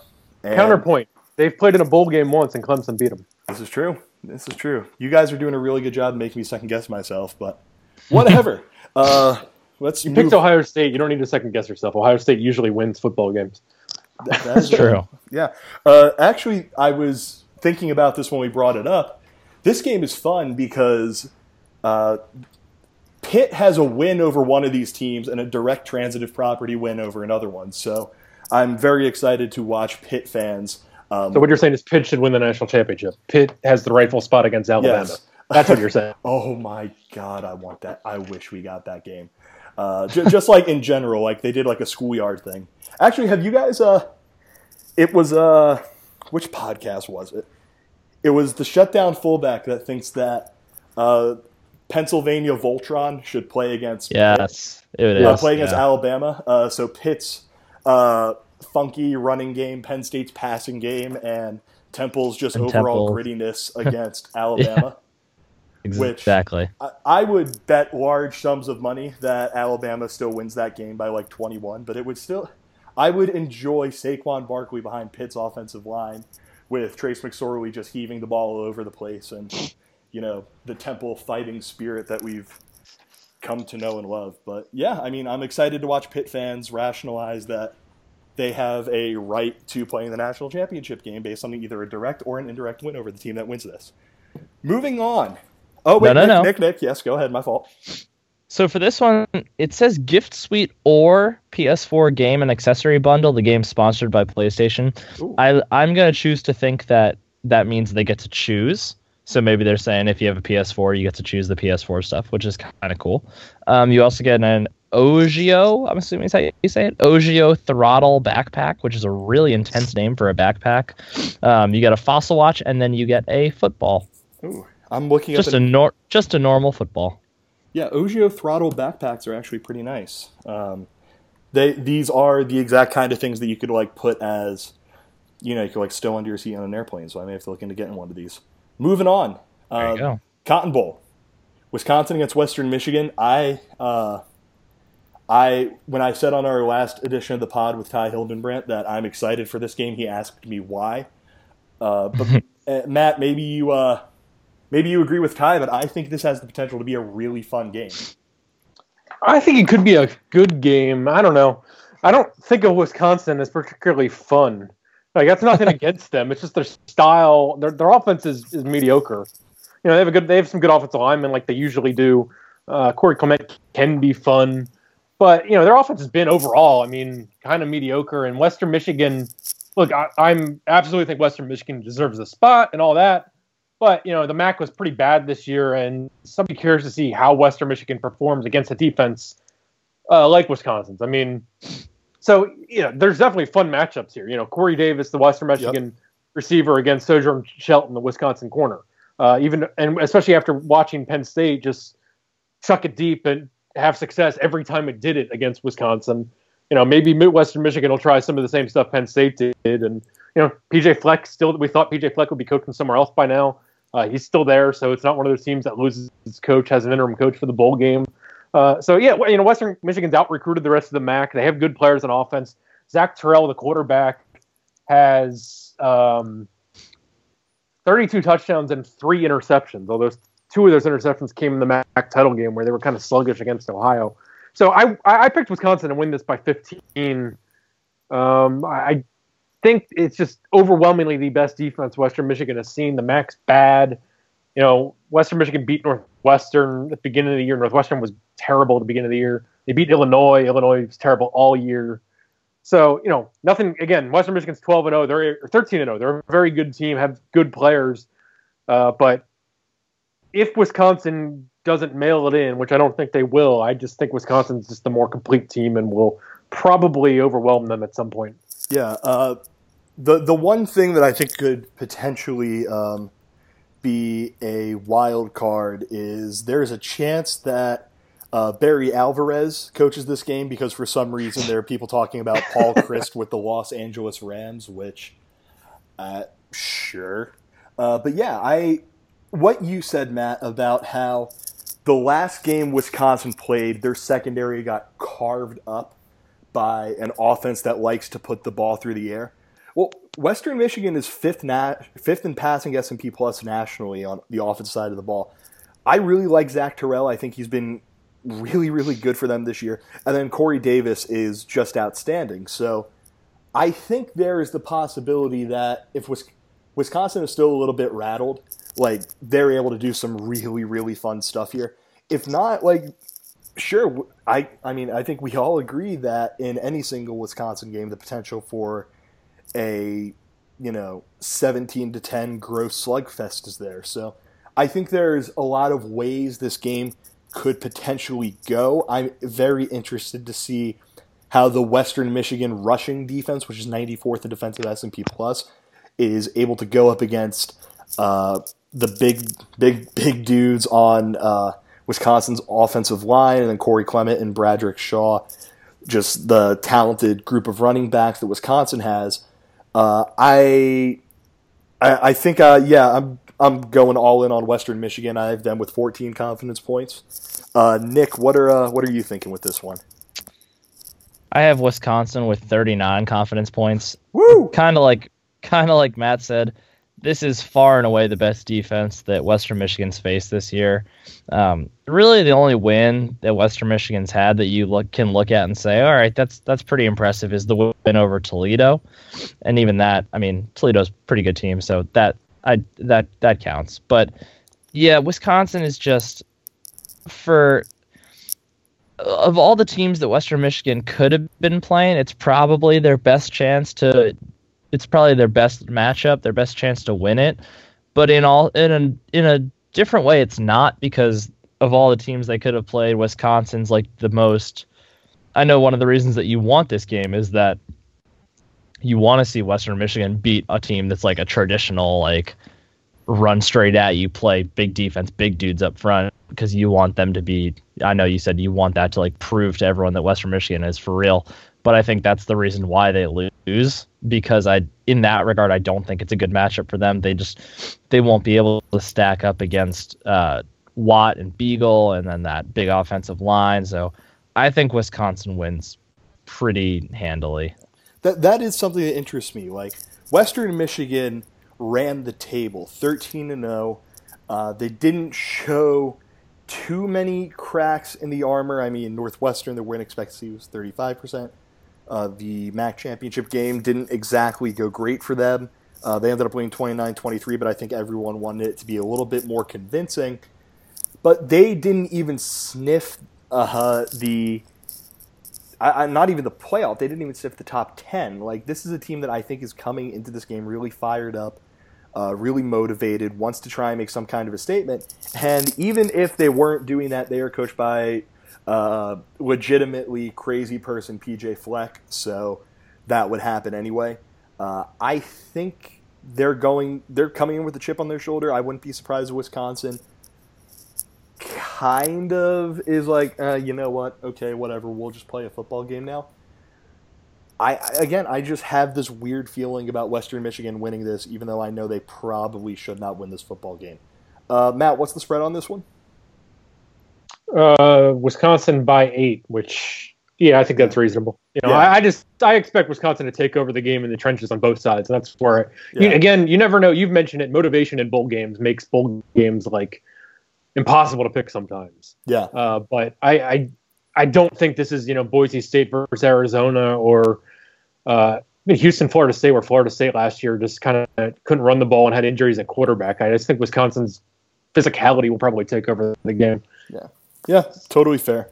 [0.43, 3.27] Counterpoint: They've played in a bowl game once, and Clemson beat them.
[3.49, 3.99] This is true.
[4.23, 4.87] This is true.
[4.99, 7.61] You guys are doing a really good job making me second guess myself, but
[8.09, 8.63] whatever.
[8.97, 9.43] uh,
[9.81, 10.05] let's.
[10.05, 10.25] You move.
[10.25, 10.93] picked Ohio State.
[10.93, 11.97] You don't need to second guess yourself.
[11.97, 13.61] Ohio State usually wins football games.
[14.27, 15.09] That, That's true.
[15.31, 15.53] Yeah.
[15.85, 19.23] Uh, actually, I was thinking about this when we brought it up.
[19.63, 21.31] this game is fun because
[21.83, 22.19] uh,
[23.35, 27.01] Pitt has a win over one of these teams and a direct transitive property win
[27.01, 27.73] over another one.
[27.73, 28.13] So
[28.53, 30.85] I'm very excited to watch Pitt fans.
[31.11, 33.17] Um, So what you're saying is Pitt should win the national championship.
[33.27, 34.99] Pitt has the rightful spot against Alabama.
[35.09, 35.23] Yes.
[35.51, 36.15] That's what you're saying.
[36.25, 38.03] Oh my god, I want that.
[38.05, 39.31] I wish we got that game.
[39.77, 42.69] Uh, j- just like in general, like they did like a schoolyard thing.
[43.01, 43.81] Actually, have you guys?
[43.81, 44.07] Uh,
[44.97, 45.83] it was uh,
[46.31, 47.49] which podcast was it?
[48.23, 50.55] It was the shutdown fullback that thinks that
[50.97, 51.35] uh,
[51.89, 55.27] Pennsylvania Voltron should play against Yes, it is.
[55.27, 55.81] uh, play against yeah.
[55.81, 56.43] Alabama.
[56.47, 57.43] Uh, so Pitt's
[57.85, 58.35] uh,
[58.73, 61.61] funky running game, Penn State's passing game, and
[61.93, 63.15] Temple's just And overall Temple.
[63.15, 64.97] grittiness against Alabama.
[65.85, 66.71] which- exactly.
[66.81, 71.09] I, I would bet large sums of money that Alabama still wins that game by
[71.09, 72.51] like 21, but it would still.
[72.97, 76.25] I would enjoy Saquon Barkley behind Pitt's offensive line
[76.69, 79.53] with Trace McSorley just heaving the ball all over the place and,
[80.15, 82.57] you know, the Temple fighting spirit that we've
[83.43, 84.37] come to know and love.
[84.47, 87.75] But yeah, I mean, I'm excited to watch Pitt fans rationalize that
[88.37, 91.89] they have a right to play in the national championship game based on either a
[91.89, 93.93] direct or an indirect win over the team that wins this.
[94.63, 95.37] Moving on.
[95.85, 96.43] Oh wait, No, no, Nick, no.
[96.43, 97.33] Nick, Nick, yes, go ahead.
[97.33, 97.69] My fault.
[98.47, 99.27] So for this one,
[99.59, 103.33] it says gift suite or PS4 game and accessory bundle.
[103.33, 104.97] The game sponsored by PlayStation.
[105.21, 105.35] Ooh.
[105.39, 108.95] I I'm gonna choose to think that that means they get to choose.
[109.27, 112.05] So maybe they're saying if you have a PS4, you get to choose the PS4
[112.05, 113.25] stuff, which is kind of cool.
[113.67, 118.21] Um, you also get an Ogio, I'm assuming is how you say it, Ogio throttle
[118.21, 120.93] backpack, which is a really intense name for a backpack.
[121.43, 124.09] Um, you get a fossil watch, and then you get a football,
[124.45, 127.21] Ooh, I'm looking just at a nor- just a normal football.
[127.73, 127.89] yeah.
[127.89, 130.29] Ogio throttle backpacks are actually pretty nice.
[130.47, 130.87] Um,
[131.53, 134.75] they these are the exact kind of things that you could like put as,
[135.41, 137.09] you know, you could like stow under your seat on an airplane.
[137.09, 138.41] So I may have to look into getting one of these.
[138.79, 139.39] Moving on.
[139.71, 140.21] There Uh, you go.
[140.45, 141.01] Cotton Bowl,
[141.71, 143.11] Wisconsin against Western Michigan.
[143.17, 144.21] I, uh,
[145.29, 148.89] I when I said on our last edition of the pod with Ty Hildenbrandt that
[148.89, 151.07] I'm excited for this game, he asked me why.
[151.81, 154.01] Uh, but uh, Matt, maybe you uh,
[154.71, 157.01] maybe you agree with Ty, but I think this has the potential to be a
[157.01, 157.91] really fun game.
[159.23, 161.09] I think it could be a good game.
[161.09, 161.63] I don't know.
[162.03, 164.69] I don't think of Wisconsin as particularly fun.
[165.15, 166.33] Like that's nothing against them.
[166.33, 167.57] It's just their style.
[167.57, 169.27] Their their offense is, is mediocre.
[169.83, 170.29] You know they have a good.
[170.29, 172.31] They have some good offensive linemen like they usually do.
[172.67, 174.67] Uh, Corey Clement can be fun,
[175.19, 176.83] but you know their offense has been overall.
[176.83, 178.25] I mean, kind of mediocre.
[178.25, 179.29] And Western Michigan.
[179.77, 183.33] Look, I, I'm absolutely think Western Michigan deserves a spot and all that.
[183.81, 187.11] But you know the MAC was pretty bad this year, and somebody curious to see
[187.11, 189.37] how Western Michigan performs against a defense
[190.11, 191.03] uh, like Wisconsin's.
[191.03, 191.47] I mean,
[192.25, 194.27] so you know, there's definitely fun matchups here.
[194.27, 195.95] You know, Corey Davis, the Western Michigan
[196.33, 198.81] receiver, against Sojourn Shelton, the Wisconsin corner.
[199.19, 201.99] Uh, even and especially after watching Penn State just
[202.65, 206.31] chuck it deep and have success every time it did it against Wisconsin.
[206.71, 209.55] You know, maybe Western Michigan will try some of the same stuff Penn State did,
[209.65, 210.03] and
[210.35, 211.55] you know, PJ Fleck still.
[211.59, 213.59] We thought PJ Fleck would be coaching somewhere else by now.
[213.93, 216.71] Uh, he's still there, so it's not one of those teams that loses its coach,
[216.71, 218.07] has an interim coach for the bowl game.
[218.55, 221.33] Uh, so yeah, you know, Western Michigan's out recruited the rest of the MAC.
[221.33, 222.55] They have good players on offense.
[222.89, 224.21] Zach Terrell, the quarterback,
[224.89, 226.47] has um,
[227.85, 229.89] 32 touchdowns and three interceptions.
[229.89, 230.11] Although
[230.53, 233.03] two of those interceptions came in the MAC title game where they were kind of
[233.03, 234.17] sluggish against Ohio.
[234.53, 237.37] So I I picked Wisconsin to win this by 15.
[238.11, 239.03] Um, I
[239.65, 242.95] think it's just overwhelmingly the best defense Western Michigan has seen.
[242.95, 243.99] The MAC's bad.
[244.55, 247.57] You know, Western Michigan beat Northwestern at the beginning of the year.
[247.57, 249.45] Northwestern was terrible at the beginning of the year.
[249.67, 250.45] They beat Illinois.
[250.45, 252.01] Illinois was terrible all year.
[252.63, 255.07] So, you know, nothing again, Western Michigan's 12 and 0.
[255.07, 255.99] They're 13 and 0.
[255.99, 258.07] They're a very good team, have good players.
[258.69, 259.27] Uh, but
[260.33, 264.13] if Wisconsin doesn't mail it in, which I don't think they will, I just think
[264.13, 266.21] Wisconsin's just the more complete team and will
[266.51, 268.37] probably overwhelm them at some point.
[268.71, 268.97] Yeah.
[269.03, 269.37] Uh,
[269.97, 273.11] the the one thing that I think could potentially um,
[273.83, 277.91] be a wild card is there's a chance that
[278.35, 282.43] uh, Barry Alvarez coaches this game because for some reason there are people talking about
[282.53, 285.15] Paul Chryst with the Los Angeles Rams, which
[286.01, 287.37] uh, sure,
[287.79, 288.81] uh, but yeah, I
[289.31, 291.29] what you said, Matt, about how
[291.85, 295.95] the last game Wisconsin played, their secondary got carved up
[296.53, 299.33] by an offense that likes to put the ball through the air.
[299.77, 304.23] Well, Western Michigan is fifth na- fifth in passing S and P plus nationally on
[304.29, 305.33] the offense side of the ball.
[305.87, 307.07] I really like Zach Terrell.
[307.07, 307.81] I think he's been
[308.25, 309.81] really, really good for them this year.
[310.07, 312.47] And then Corey Davis is just outstanding.
[312.47, 312.89] So
[313.55, 316.09] I think there is the possibility that if
[316.75, 318.41] Wisconsin is still a little bit rattled,
[318.77, 321.77] like they're able to do some really really fun stuff here.
[322.11, 322.87] If not, like
[323.57, 327.91] sure, I I mean I think we all agree that in any single Wisconsin game,
[327.91, 328.89] the potential for
[329.55, 330.13] a
[330.59, 333.83] you know 17 to 10 gross slugfest is there.
[333.83, 334.17] So
[334.57, 336.95] I think there's a lot of ways this game
[337.35, 338.87] could potentially go.
[338.89, 340.79] I'm very interested to see
[341.31, 345.51] how the Western Michigan rushing defense, which is 94th in defensive S&P plus,
[345.99, 347.59] is able to go up against
[347.99, 348.41] uh,
[348.73, 351.53] the big, big, big dudes on uh,
[351.87, 355.27] Wisconsin's offensive line, and then Corey Clement and Bradrick Shaw,
[355.87, 359.25] just the talented group of running backs that Wisconsin has.
[359.75, 361.01] Uh, I,
[361.81, 365.19] I, I think, uh, yeah, I'm I'm going all in on Western Michigan.
[365.19, 367.45] I have them with 14 confidence points.
[367.55, 369.77] Uh, Nick, what are uh, what are you thinking with this one?
[371.31, 373.99] I have Wisconsin with 39 confidence points.
[374.15, 374.49] Woo!
[374.49, 375.11] Kind of like
[375.43, 376.55] kind of like Matt said,
[377.03, 380.87] this is far and away the best defense that Western Michigan's faced this year.
[381.29, 385.45] Um, really, the only win that Western Michigan's had that you look can look at
[385.45, 388.81] and say, all right, that's that's pretty impressive, is the win over Toledo,
[389.43, 393.41] and even that, I mean, Toledo's a pretty good team, so that I that that
[393.41, 393.79] counts.
[393.79, 394.11] But
[394.73, 396.23] yeah, Wisconsin is just
[397.09, 397.65] for
[398.99, 403.33] of all the teams that Western Michigan could have been playing, it's probably their best
[403.33, 404.17] chance to
[404.73, 407.39] it's probably their best matchup, their best chance to win it.
[407.95, 409.39] But in all in a in a
[409.73, 411.31] different way it's not because
[411.61, 414.67] of all the teams they could have played, Wisconsin's like the most
[415.35, 417.59] I know one of the reasons that you want this game is that
[418.85, 422.37] you want to see Western Michigan beat a team that's like a traditional like
[423.07, 427.13] run straight at you, play big defense, big dudes up front because you want them
[427.15, 427.55] to be.
[427.83, 430.65] I know you said you want that to like prove to everyone that Western Michigan
[430.65, 431.27] is for real,
[431.63, 435.59] but I think that's the reason why they lose because I in that regard I
[435.59, 437.01] don't think it's a good matchup for them.
[437.01, 437.41] They just
[437.89, 440.43] they won't be able to stack up against uh,
[440.75, 443.65] Watt and Biegel and then that big offensive line.
[443.65, 443.95] So
[444.37, 445.79] I think Wisconsin wins
[446.27, 447.55] pretty handily
[448.05, 449.51] that that is something that interests me.
[449.51, 449.73] Like
[450.11, 451.25] Western Michigan
[451.59, 453.81] ran the table, thirteen and zero.
[454.29, 454.35] Oh.
[454.35, 455.97] Uh, they didn't show
[456.47, 458.61] too many cracks in the armor.
[458.63, 461.33] I mean, Northwestern, their win expectancy was thirty five percent.
[461.89, 465.51] Uh, the MAC championship game didn't exactly go great for them.
[465.83, 468.83] Uh, they ended up winning 29-23, but I think everyone wanted it to be a
[468.83, 470.19] little bit more convincing.
[471.03, 472.97] But they didn't even sniff
[473.31, 474.43] uh, the
[475.61, 476.79] I, I, not even the playoff.
[476.79, 478.21] They didn't even sniff the top ten.
[478.21, 481.17] Like this is a team that I think is coming into this game really fired
[481.17, 481.41] up,
[481.97, 484.95] uh, really motivated, wants to try and make some kind of a statement.
[485.21, 488.05] And even if they weren't doing that, they are coached by
[488.47, 491.81] uh, legitimately crazy person PJ Fleck.
[491.89, 492.43] So
[492.87, 493.99] that would happen anyway.
[494.39, 496.83] Uh, I think they're going.
[496.89, 498.33] They're coming in with a chip on their shoulder.
[498.33, 499.79] I wouldn't be surprised if Wisconsin
[501.59, 503.97] kind of is like, uh, you know what?
[504.03, 504.69] Okay, whatever.
[504.69, 506.07] We'll just play a football game now.
[507.39, 511.41] I again, I just have this weird feeling about Western Michigan winning this, even though
[511.41, 513.79] I know they probably should not win this football game.
[514.29, 515.63] Uh, Matt, what's the spread on this one?
[517.37, 521.19] Uh, Wisconsin by eight, which yeah, I think that's reasonable.
[521.35, 521.59] You know, yeah.
[521.59, 524.41] I, I, just I expect Wisconsin to take over the game in the trenches on
[524.41, 525.91] both sides, and that's where yeah.
[525.91, 526.73] you, again you never know.
[526.73, 527.31] You've mentioned it.
[527.31, 529.84] Motivation in bowl games makes bowl games like
[530.57, 531.97] impossible to pick sometimes.
[532.07, 532.25] Yeah.
[532.25, 533.51] Uh, but I, I
[533.97, 537.21] I don't think this is you know Boise State versus Arizona or
[537.87, 541.67] uh, Houston, Florida State, where Florida State last year just kind of couldn't run the
[541.67, 543.01] ball and had injuries at quarterback.
[543.01, 544.01] I just think Wisconsin's
[544.55, 546.43] physicality will probably take over the game.
[546.69, 546.89] Yeah,
[547.27, 548.29] yeah, totally fair.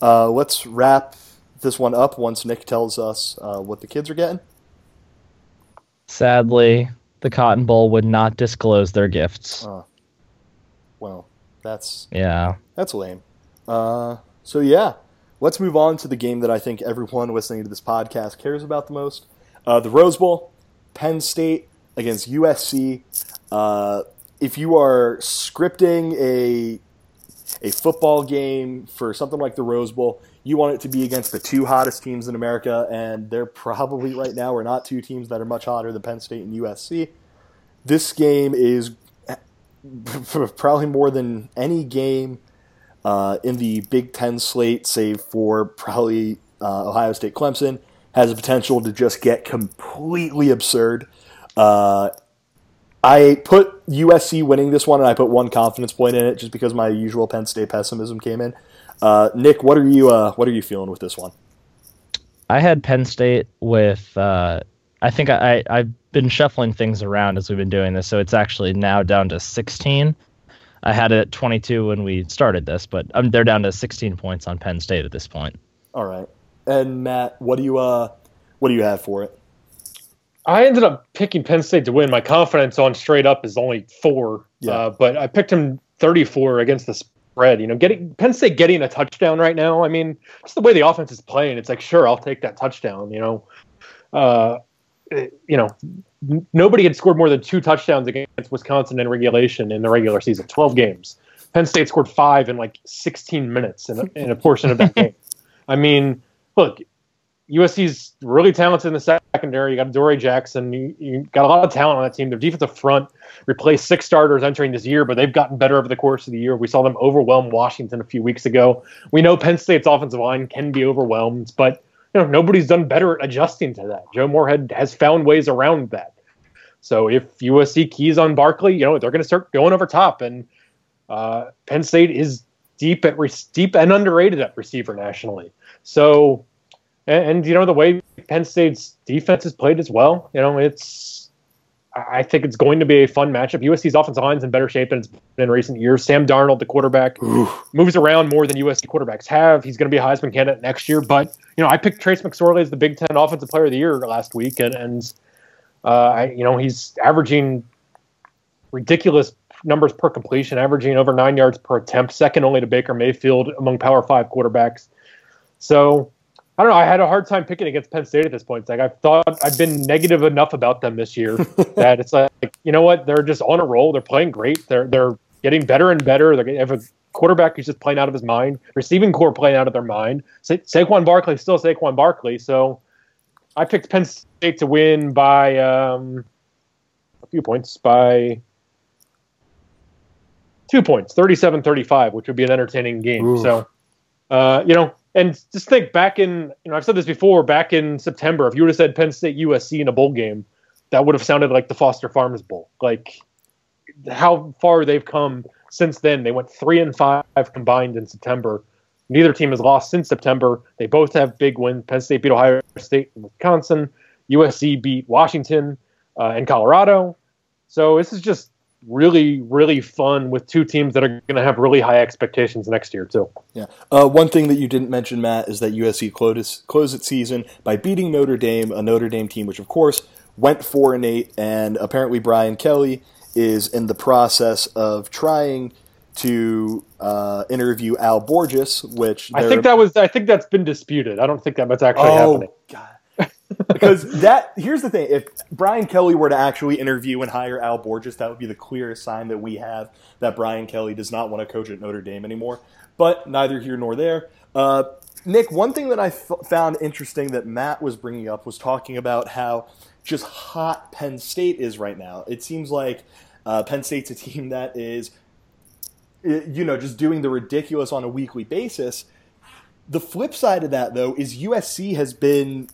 [0.00, 1.14] Uh, let's wrap
[1.60, 4.40] this one up once Nick tells us uh, what the kids are getting.
[6.08, 6.88] Sadly,
[7.20, 9.64] the Cotton Bowl would not disclose their gifts.
[9.64, 9.82] Uh,
[10.98, 11.28] well,
[11.62, 12.56] that's yeah.
[12.74, 13.22] That's lame.
[13.66, 14.94] Uh, so yeah,
[15.40, 18.62] let's move on to the game that I think everyone listening to this podcast cares
[18.62, 19.26] about the most:
[19.66, 20.52] uh, the Rose Bowl,
[20.94, 23.02] Penn State against USC.
[23.50, 24.02] Uh,
[24.40, 26.80] if you are scripting a
[27.60, 31.30] a football game for something like the Rose Bowl, you want it to be against
[31.30, 35.28] the two hottest teams in America, and they're probably right now are not two teams
[35.28, 37.10] that are much hotter than Penn State and USC.
[37.84, 38.92] This game is
[40.56, 42.38] probably more than any game
[43.04, 47.80] uh, in the Big Ten slate, save for probably uh, Ohio State Clemson,
[48.14, 51.06] has the potential to just get completely absurd.
[51.56, 52.10] Uh,
[53.04, 56.52] I put USC winning this one, and I put one confidence point in it just
[56.52, 58.54] because my usual Penn State pessimism came in.
[59.00, 61.32] Uh, Nick, what are you uh, what are you feeling with this one?
[62.48, 64.16] I had Penn State with.
[64.16, 64.60] Uh,
[65.00, 68.34] I think I, I been shuffling things around as we've been doing this, so it's
[68.34, 70.14] actually now down to 16.
[70.84, 74.16] I had it at 22 when we started this, but um, they're down to 16
[74.16, 75.56] points on Penn State at this point.
[75.94, 76.28] All right.
[76.66, 78.08] And Matt, what do you uh,
[78.58, 79.38] what do you have for it?
[80.46, 82.10] I ended up picking Penn State to win.
[82.10, 84.72] My confidence on straight up is only four, yeah.
[84.72, 87.60] uh, but I picked him 34 against the spread.
[87.60, 89.84] You know, getting Penn State getting a touchdown right now.
[89.84, 92.56] I mean, just the way the offense is playing, it's like sure I'll take that
[92.56, 93.12] touchdown.
[93.12, 93.48] You know,
[94.12, 94.58] uh,
[95.48, 95.68] you know,
[96.52, 100.46] nobody had scored more than two touchdowns against Wisconsin in regulation in the regular season,
[100.46, 101.16] 12 games.
[101.52, 104.94] Penn State scored five in like 16 minutes in a, in a portion of that
[104.96, 105.14] game.
[105.68, 106.22] I mean,
[106.56, 106.80] look,
[107.50, 109.72] USC's really talented in the secondary.
[109.72, 110.72] You got Adoree Jackson.
[110.72, 112.30] You, you, got a lot of talent on that team.
[112.30, 113.10] Their defensive front
[113.46, 116.38] replaced six starters entering this year, but they've gotten better over the course of the
[116.38, 116.56] year.
[116.56, 118.82] We saw them overwhelm Washington a few weeks ago.
[119.10, 123.18] We know Penn State's offensive line can be overwhelmed, but you know nobody's done better
[123.18, 124.04] at adjusting to that.
[124.14, 126.14] Joe Moorhead has found ways around that.
[126.80, 130.20] So if USC keys on Barkley, you know they're going to start going over top,
[130.20, 130.46] and
[131.08, 132.42] uh, Penn State is
[132.76, 135.52] deep at re- deep and underrated at receiver nationally.
[135.84, 136.44] So,
[137.06, 140.30] and, and, you know the way Penn State's defense is played as well.
[140.34, 141.21] You know it's.
[141.94, 143.62] I think it's going to be a fun matchup.
[143.62, 146.02] USC's offensive line's in better shape than it's been in recent years.
[146.02, 147.68] Sam Darnold, the quarterback, Oof.
[147.74, 149.62] moves around more than USC quarterbacks have.
[149.62, 151.02] He's going to be a Heisman candidate next year.
[151.02, 153.76] But you know, I picked Trace McSorley as the Big Ten Offensive Player of the
[153.76, 155.12] Year last week, and and
[155.84, 157.62] uh, I, you know he's averaging
[158.70, 163.50] ridiculous numbers per completion, averaging over nine yards per attempt, second only to Baker Mayfield
[163.58, 164.88] among Power Five quarterbacks.
[165.58, 166.10] So
[166.62, 166.78] I don't know.
[166.78, 168.62] I had a hard time picking against Penn State at this point.
[168.62, 171.36] It's like I thought I've been negative enough about them this year
[171.74, 172.30] that it's like
[172.62, 173.04] you know what?
[173.04, 173.90] They're just on a roll.
[173.90, 174.68] They're playing great.
[174.68, 176.40] They're they're getting better and better.
[176.40, 176.78] They have a
[177.14, 178.60] quarterback who's just playing out of his mind.
[178.76, 180.22] Receiving corps playing out of their mind.
[180.42, 182.38] Sa- Saquon Barkley still Saquon Barkley.
[182.38, 182.80] So
[183.56, 186.24] I picked Penn State to win by um,
[187.24, 188.40] a few points by
[190.70, 193.26] two points, 37-35, which would be an entertaining game.
[193.26, 193.42] Ooh.
[193.42, 193.66] So,
[194.30, 197.72] uh, you know, and just think back in, you know, I've said this before, back
[197.72, 200.44] in September, if you would have said Penn State USC in a bowl game,
[200.90, 202.70] that would have sounded like the Foster Farms Bowl.
[202.80, 203.20] Like
[204.10, 206.22] how far they've come since then.
[206.22, 208.62] They went three and five combined in September.
[209.08, 210.60] Neither team has lost since September.
[210.78, 211.84] They both have big wins.
[211.86, 213.90] Penn State beat Ohio State and Wisconsin.
[214.30, 215.76] USC beat Washington
[216.18, 217.16] uh, and Colorado.
[217.68, 218.51] So this is just
[218.86, 222.92] really, really fun with two teams that are going to have really high expectations next
[222.92, 223.28] year too.
[223.54, 223.66] Yeah.
[223.90, 227.44] Uh, one thing that you didn't mention, Matt, is that USC closed closed its season
[227.64, 230.02] by beating Notre Dame, a Notre Dame team which, of course,
[230.36, 233.02] went four and eight, and apparently Brian Kelly
[233.34, 235.72] is in the process of trying
[236.14, 241.18] to uh, interview Al Borges, which I think that was I think that's been disputed.
[241.18, 242.48] I don't think that that's actually oh, happening.
[242.70, 242.88] God
[243.68, 247.78] because that here's the thing: if Brian Kelly were to actually interview and hire Al
[247.78, 251.30] Borges, that would be the clearest sign that we have that Brian Kelly does not
[251.30, 252.60] want to coach at Notre Dame anymore.
[252.96, 254.28] But neither here nor there.
[254.54, 254.84] Uh,
[255.24, 258.96] Nick, one thing that I f- found interesting that Matt was bringing up was talking
[258.96, 259.66] about how
[260.02, 262.24] just hot Penn State is right now.
[262.26, 263.04] It seems like
[263.46, 265.12] uh, Penn State's a team that is,
[266.22, 269.04] you know, just doing the ridiculous on a weekly basis.
[269.88, 272.68] The flip side of that, though, is USC has been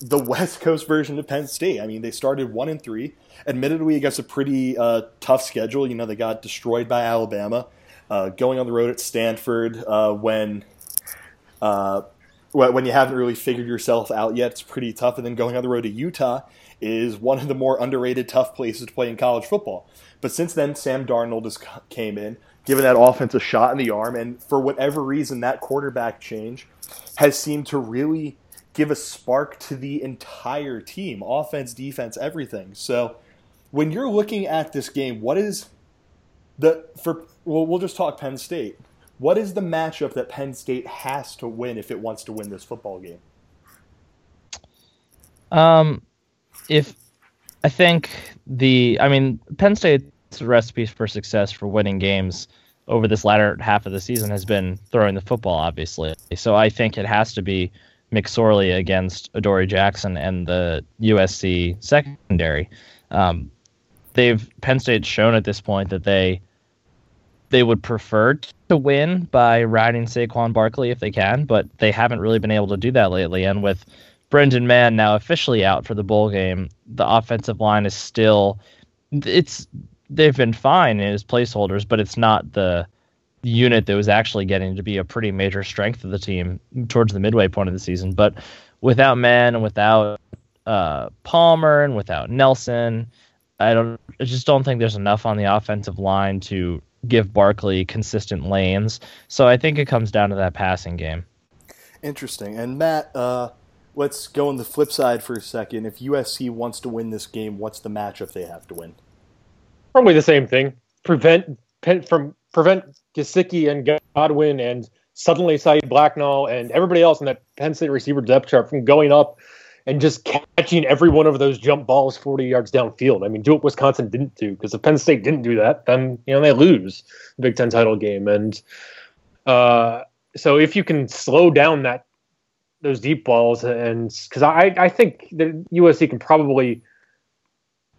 [0.00, 1.80] the West Coast version of Penn State.
[1.80, 3.14] I mean, they started one and three.
[3.46, 5.86] Admittedly, against a pretty uh, tough schedule.
[5.86, 7.66] You know, they got destroyed by Alabama,
[8.10, 10.64] uh, going on the road at Stanford uh, when
[11.60, 12.02] uh,
[12.52, 14.52] when you haven't really figured yourself out yet.
[14.52, 16.40] It's pretty tough, and then going on the road to Utah
[16.80, 19.86] is one of the more underrated tough places to play in college football.
[20.22, 21.58] But since then, Sam Darnold has
[21.90, 25.60] came in, given that offense a shot in the arm, and for whatever reason, that
[25.60, 26.66] quarterback change
[27.16, 28.38] has seemed to really
[28.74, 32.70] give a spark to the entire team offense, defense, everything.
[32.74, 33.16] So
[33.70, 35.66] when you're looking at this game, what is
[36.58, 38.78] the for well we'll just talk Penn State.
[39.18, 42.50] What is the matchup that Penn State has to win if it wants to win
[42.50, 43.18] this football game?
[45.50, 46.02] Um
[46.68, 46.94] if
[47.64, 48.10] I think
[48.46, 52.46] the I mean Penn State's recipe for success for winning games
[52.88, 56.14] over this latter half of the season has been throwing the football obviously.
[56.34, 57.72] So I think it has to be
[58.12, 62.68] McSorley against Adoree Jackson and the USC secondary.
[63.10, 63.50] Um,
[64.14, 66.40] they've Penn State's shown at this point that they
[67.50, 68.38] they would prefer
[68.68, 72.68] to win by riding Saquon Barkley if they can, but they haven't really been able
[72.68, 73.44] to do that lately.
[73.44, 73.84] And with
[74.30, 78.58] Brendan Mann now officially out for the bowl game, the offensive line is still
[79.12, 79.66] it's
[80.08, 82.86] they've been fine as placeholders, but it's not the
[83.42, 87.12] unit that was actually getting to be a pretty major strength of the team towards
[87.12, 88.12] the midway point of the season.
[88.12, 88.34] But
[88.80, 90.20] without Mann and without
[90.66, 93.10] uh, Palmer and without Nelson.
[93.58, 94.00] I don't.
[94.20, 99.00] I just don't think there's enough on the offensive line to give Barkley consistent lanes.
[99.28, 101.24] So I think it comes down to that passing game.
[102.02, 102.58] Interesting.
[102.58, 103.50] And Matt, uh,
[103.94, 105.86] let's go on the flip side for a second.
[105.86, 108.94] If USC wants to win this game, what's the matchup they have to win?
[109.92, 110.74] Probably the same thing.
[111.02, 111.58] Prevent
[112.08, 112.84] from prevent
[113.16, 118.20] Gesicki and Godwin and suddenly Saeed Blacknall and everybody else in that Penn State receiver
[118.20, 119.38] depth chart from going up
[119.86, 123.24] and just catching every one of those jump balls 40 yards downfield.
[123.24, 126.18] I mean, do what Wisconsin didn't do because if Penn State didn't do that, then
[126.26, 127.02] you know they lose
[127.36, 128.28] the Big Ten title game.
[128.28, 128.60] And
[129.46, 130.02] uh,
[130.36, 132.06] so if you can slow down that
[132.82, 136.82] those deep balls and because I I think that USC can probably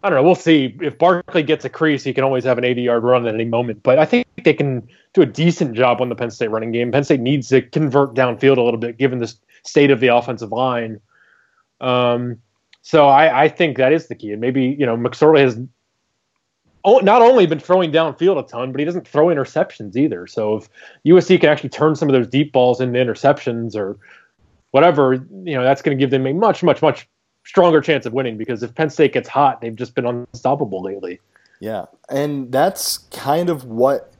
[0.02, 0.24] I don't know.
[0.24, 0.76] We'll see.
[0.80, 3.44] If Barkley gets a crease, he can always have an 80 yard run at any
[3.44, 3.82] moment.
[3.82, 6.90] But I think they can do a decent job on the Penn State running game.
[6.90, 9.32] Penn State needs to convert downfield a little bit given the
[9.62, 11.00] state of the offensive line.
[11.80, 12.38] Um,
[12.82, 14.32] so I, I think that is the key.
[14.32, 15.58] And maybe, you know, McSorley has
[16.84, 20.26] not only been throwing downfield a ton, but he doesn't throw interceptions either.
[20.26, 20.68] So if
[21.06, 23.98] USC can actually turn some of those deep balls into interceptions or
[24.72, 27.08] whatever, you know, that's going to give them a much, much, much
[27.44, 31.20] stronger chance of winning because if Penn State gets hot, they've just been unstoppable lately.
[31.60, 34.12] Yeah, and that's kind of what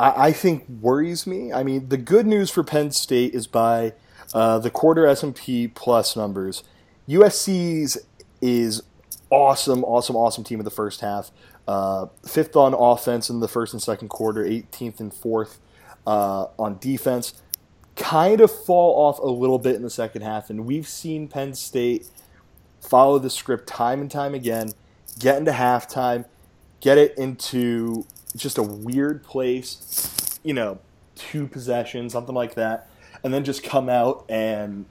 [0.00, 1.52] I, I think worries me.
[1.52, 3.92] I mean, the good news for Penn State is by
[4.34, 6.64] uh, the quarter S and P plus numbers.
[7.08, 7.98] USC's
[8.40, 8.82] is
[9.30, 11.30] awesome, awesome, awesome team in the first half.
[11.68, 15.58] Uh, fifth on offense in the first and second quarter, 18th and fourth
[16.06, 17.42] uh, on defense.
[17.96, 21.54] Kind of fall off a little bit in the second half, and we've seen Penn
[21.54, 22.08] State
[22.86, 24.72] follow the script time and time again,
[25.18, 26.24] get into halftime,
[26.80, 28.06] get it into
[28.36, 30.78] just a weird place, you know,
[31.14, 32.88] two possessions, something like that,
[33.24, 34.86] and then just come out and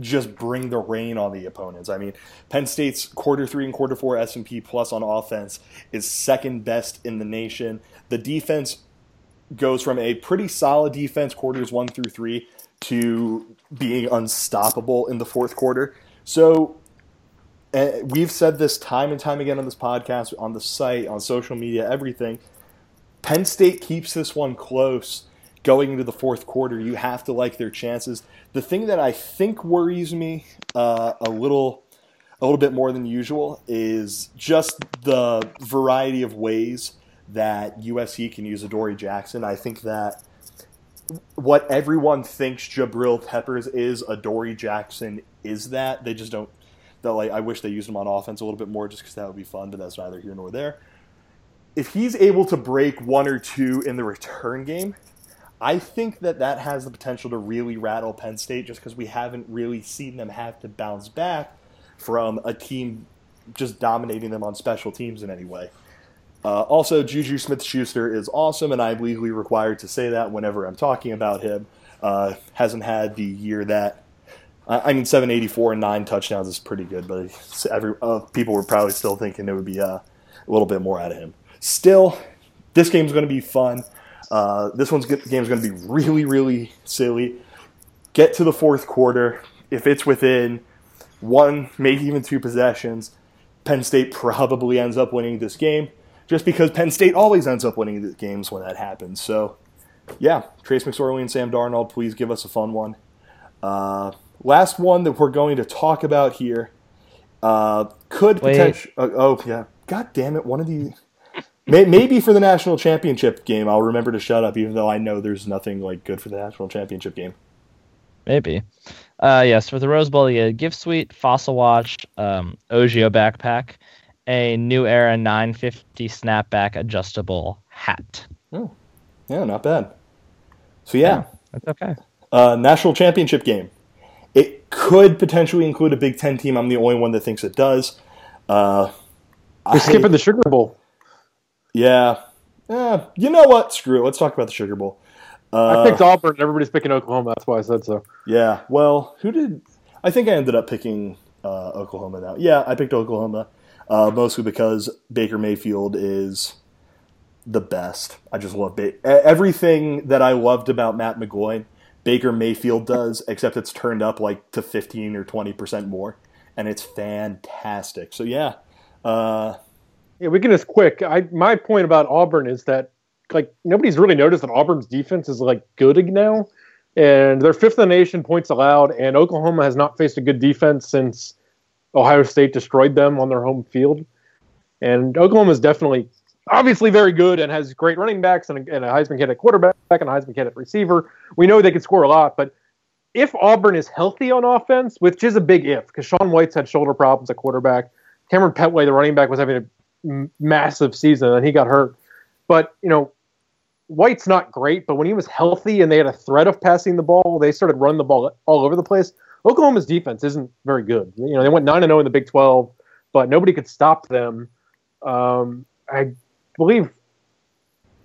[0.00, 1.88] just bring the rain on the opponents.
[1.88, 2.12] I mean,
[2.48, 5.60] Penn State's quarter three and quarter four S and P plus on offense
[5.92, 7.80] is second best in the nation.
[8.08, 8.78] The defense
[9.56, 12.48] goes from a pretty solid defense quarters one through three
[12.80, 15.94] to being unstoppable in the fourth quarter.
[16.24, 16.76] So
[18.04, 21.56] we've said this time and time again on this podcast, on the site, on social
[21.56, 22.38] media, everything.
[23.22, 25.24] Penn State keeps this one close
[25.62, 26.78] going into the fourth quarter.
[26.78, 28.22] You have to like their chances.
[28.52, 31.82] The thing that I think worries me uh, a little,
[32.40, 36.92] a little bit more than usual is just the variety of ways
[37.30, 39.42] that USC can use Adoree Jackson.
[39.42, 40.22] I think that
[41.34, 46.04] what everyone thinks Jabril Peppers is, Adoree Jackson is that.
[46.04, 46.50] They just don't
[47.04, 49.14] that like I wish they used him on offense a little bit more just because
[49.14, 50.80] that would be fun, but that's neither here nor there.
[51.76, 54.94] If he's able to break one or two in the return game,
[55.60, 59.06] I think that that has the potential to really rattle Penn State just because we
[59.06, 61.56] haven't really seen them have to bounce back
[61.96, 63.06] from a team
[63.54, 65.70] just dominating them on special teams in any way.
[66.44, 70.66] Uh, also, Juju Smith Schuster is awesome, and I'm legally required to say that whenever
[70.66, 71.66] I'm talking about him.
[72.02, 74.03] Uh, hasn't had the year that
[74.66, 77.28] I mean, 784 and nine touchdowns is pretty good, but
[77.70, 80.02] every uh, people were probably still thinking it would be uh, a
[80.46, 81.34] little bit more out of him.
[81.60, 82.18] Still,
[82.72, 83.84] this game's going to be fun.
[84.30, 87.36] Uh, this one's game's going to be really, really silly.
[88.14, 89.42] Get to the fourth quarter.
[89.70, 90.60] If it's within
[91.20, 93.10] one, maybe even two possessions,
[93.64, 95.88] Penn State probably ends up winning this game,
[96.26, 99.20] just because Penn State always ends up winning the games when that happens.
[99.20, 99.56] So,
[100.18, 102.96] yeah, Trace McSorley and Sam Darnold, please give us a fun one.
[103.62, 104.12] Uh,
[104.44, 106.70] Last one that we're going to talk about here
[107.42, 108.92] uh, could potentially.
[108.96, 110.46] Uh, oh yeah, god damn it!
[110.46, 110.92] One of the
[111.66, 114.98] may, maybe for the national championship game, I'll remember to shut up, even though I
[114.98, 117.34] know there's nothing like good for the national championship game.
[118.26, 118.62] Maybe.
[119.18, 123.76] Uh, yes, for the Rose Bowl, you get gift suite, fossil watch, um, Ogio backpack,
[124.26, 128.26] a new era 950 snapback adjustable hat.
[128.52, 128.70] Oh,
[129.28, 129.92] yeah, not bad.
[130.84, 131.94] So yeah, yeah that's okay.
[132.32, 133.70] Uh, national championship game.
[134.34, 136.56] It could potentially include a Big Ten team.
[136.56, 138.00] I'm the only one that thinks it does.
[138.48, 138.90] Uh,
[139.66, 140.76] We're I, skipping the Sugar Bowl.
[141.72, 142.20] Yeah.
[142.68, 143.06] Yeah.
[143.16, 143.72] You know what?
[143.72, 144.04] Screw it.
[144.04, 144.98] Let's talk about the Sugar Bowl.
[145.52, 146.36] Uh, I picked Auburn.
[146.40, 147.34] Everybody's picking Oklahoma.
[147.36, 148.02] That's why I said so.
[148.26, 148.62] Yeah.
[148.68, 149.62] Well, who did?
[150.02, 152.36] I think I ended up picking uh, Oklahoma now.
[152.36, 153.46] Yeah, I picked Oklahoma
[153.88, 156.54] uh, mostly because Baker Mayfield is
[157.46, 158.16] the best.
[158.32, 161.66] I just love ba- everything that I loved about Matt McGloin
[162.04, 166.16] Baker Mayfield does, except it's turned up like to 15 or 20% more.
[166.56, 168.12] And it's fantastic.
[168.12, 168.54] So, yeah.
[169.04, 169.56] Uh,
[170.20, 171.02] yeah, we can just quick.
[171.02, 172.92] I My point about Auburn is that,
[173.32, 176.46] like, nobody's really noticed that Auburn's defense is, like, good now.
[176.96, 178.92] And they're fifth in the nation points allowed.
[178.92, 181.34] And Oklahoma has not faced a good defense since
[181.94, 184.04] Ohio State destroyed them on their home field.
[184.80, 186.08] And Oklahoma is definitely,
[186.50, 189.74] obviously, very good and has great running backs and a, and a Heisman candidate quarterback
[189.90, 191.10] and a Heisman candidate receiver.
[191.36, 192.54] We know they can score a lot, but
[193.14, 196.68] if Auburn is healthy on offense, which is a big if, because Sean White's had
[196.68, 197.90] shoulder problems at quarterback,
[198.32, 199.64] Kamryn Pettway, the running back, was having a
[200.08, 201.94] m- massive season and he got hurt.
[202.48, 203.12] But you know,
[203.86, 206.96] White's not great, but when he was healthy and they had a threat of passing
[206.96, 209.12] the ball, they started running the ball all over the place.
[209.46, 211.12] Oklahoma's defense isn't very good.
[211.16, 212.70] You know, they went nine and zero in the Big Twelve,
[213.12, 214.48] but nobody could stop them.
[215.02, 216.12] Um, I
[216.56, 216.90] believe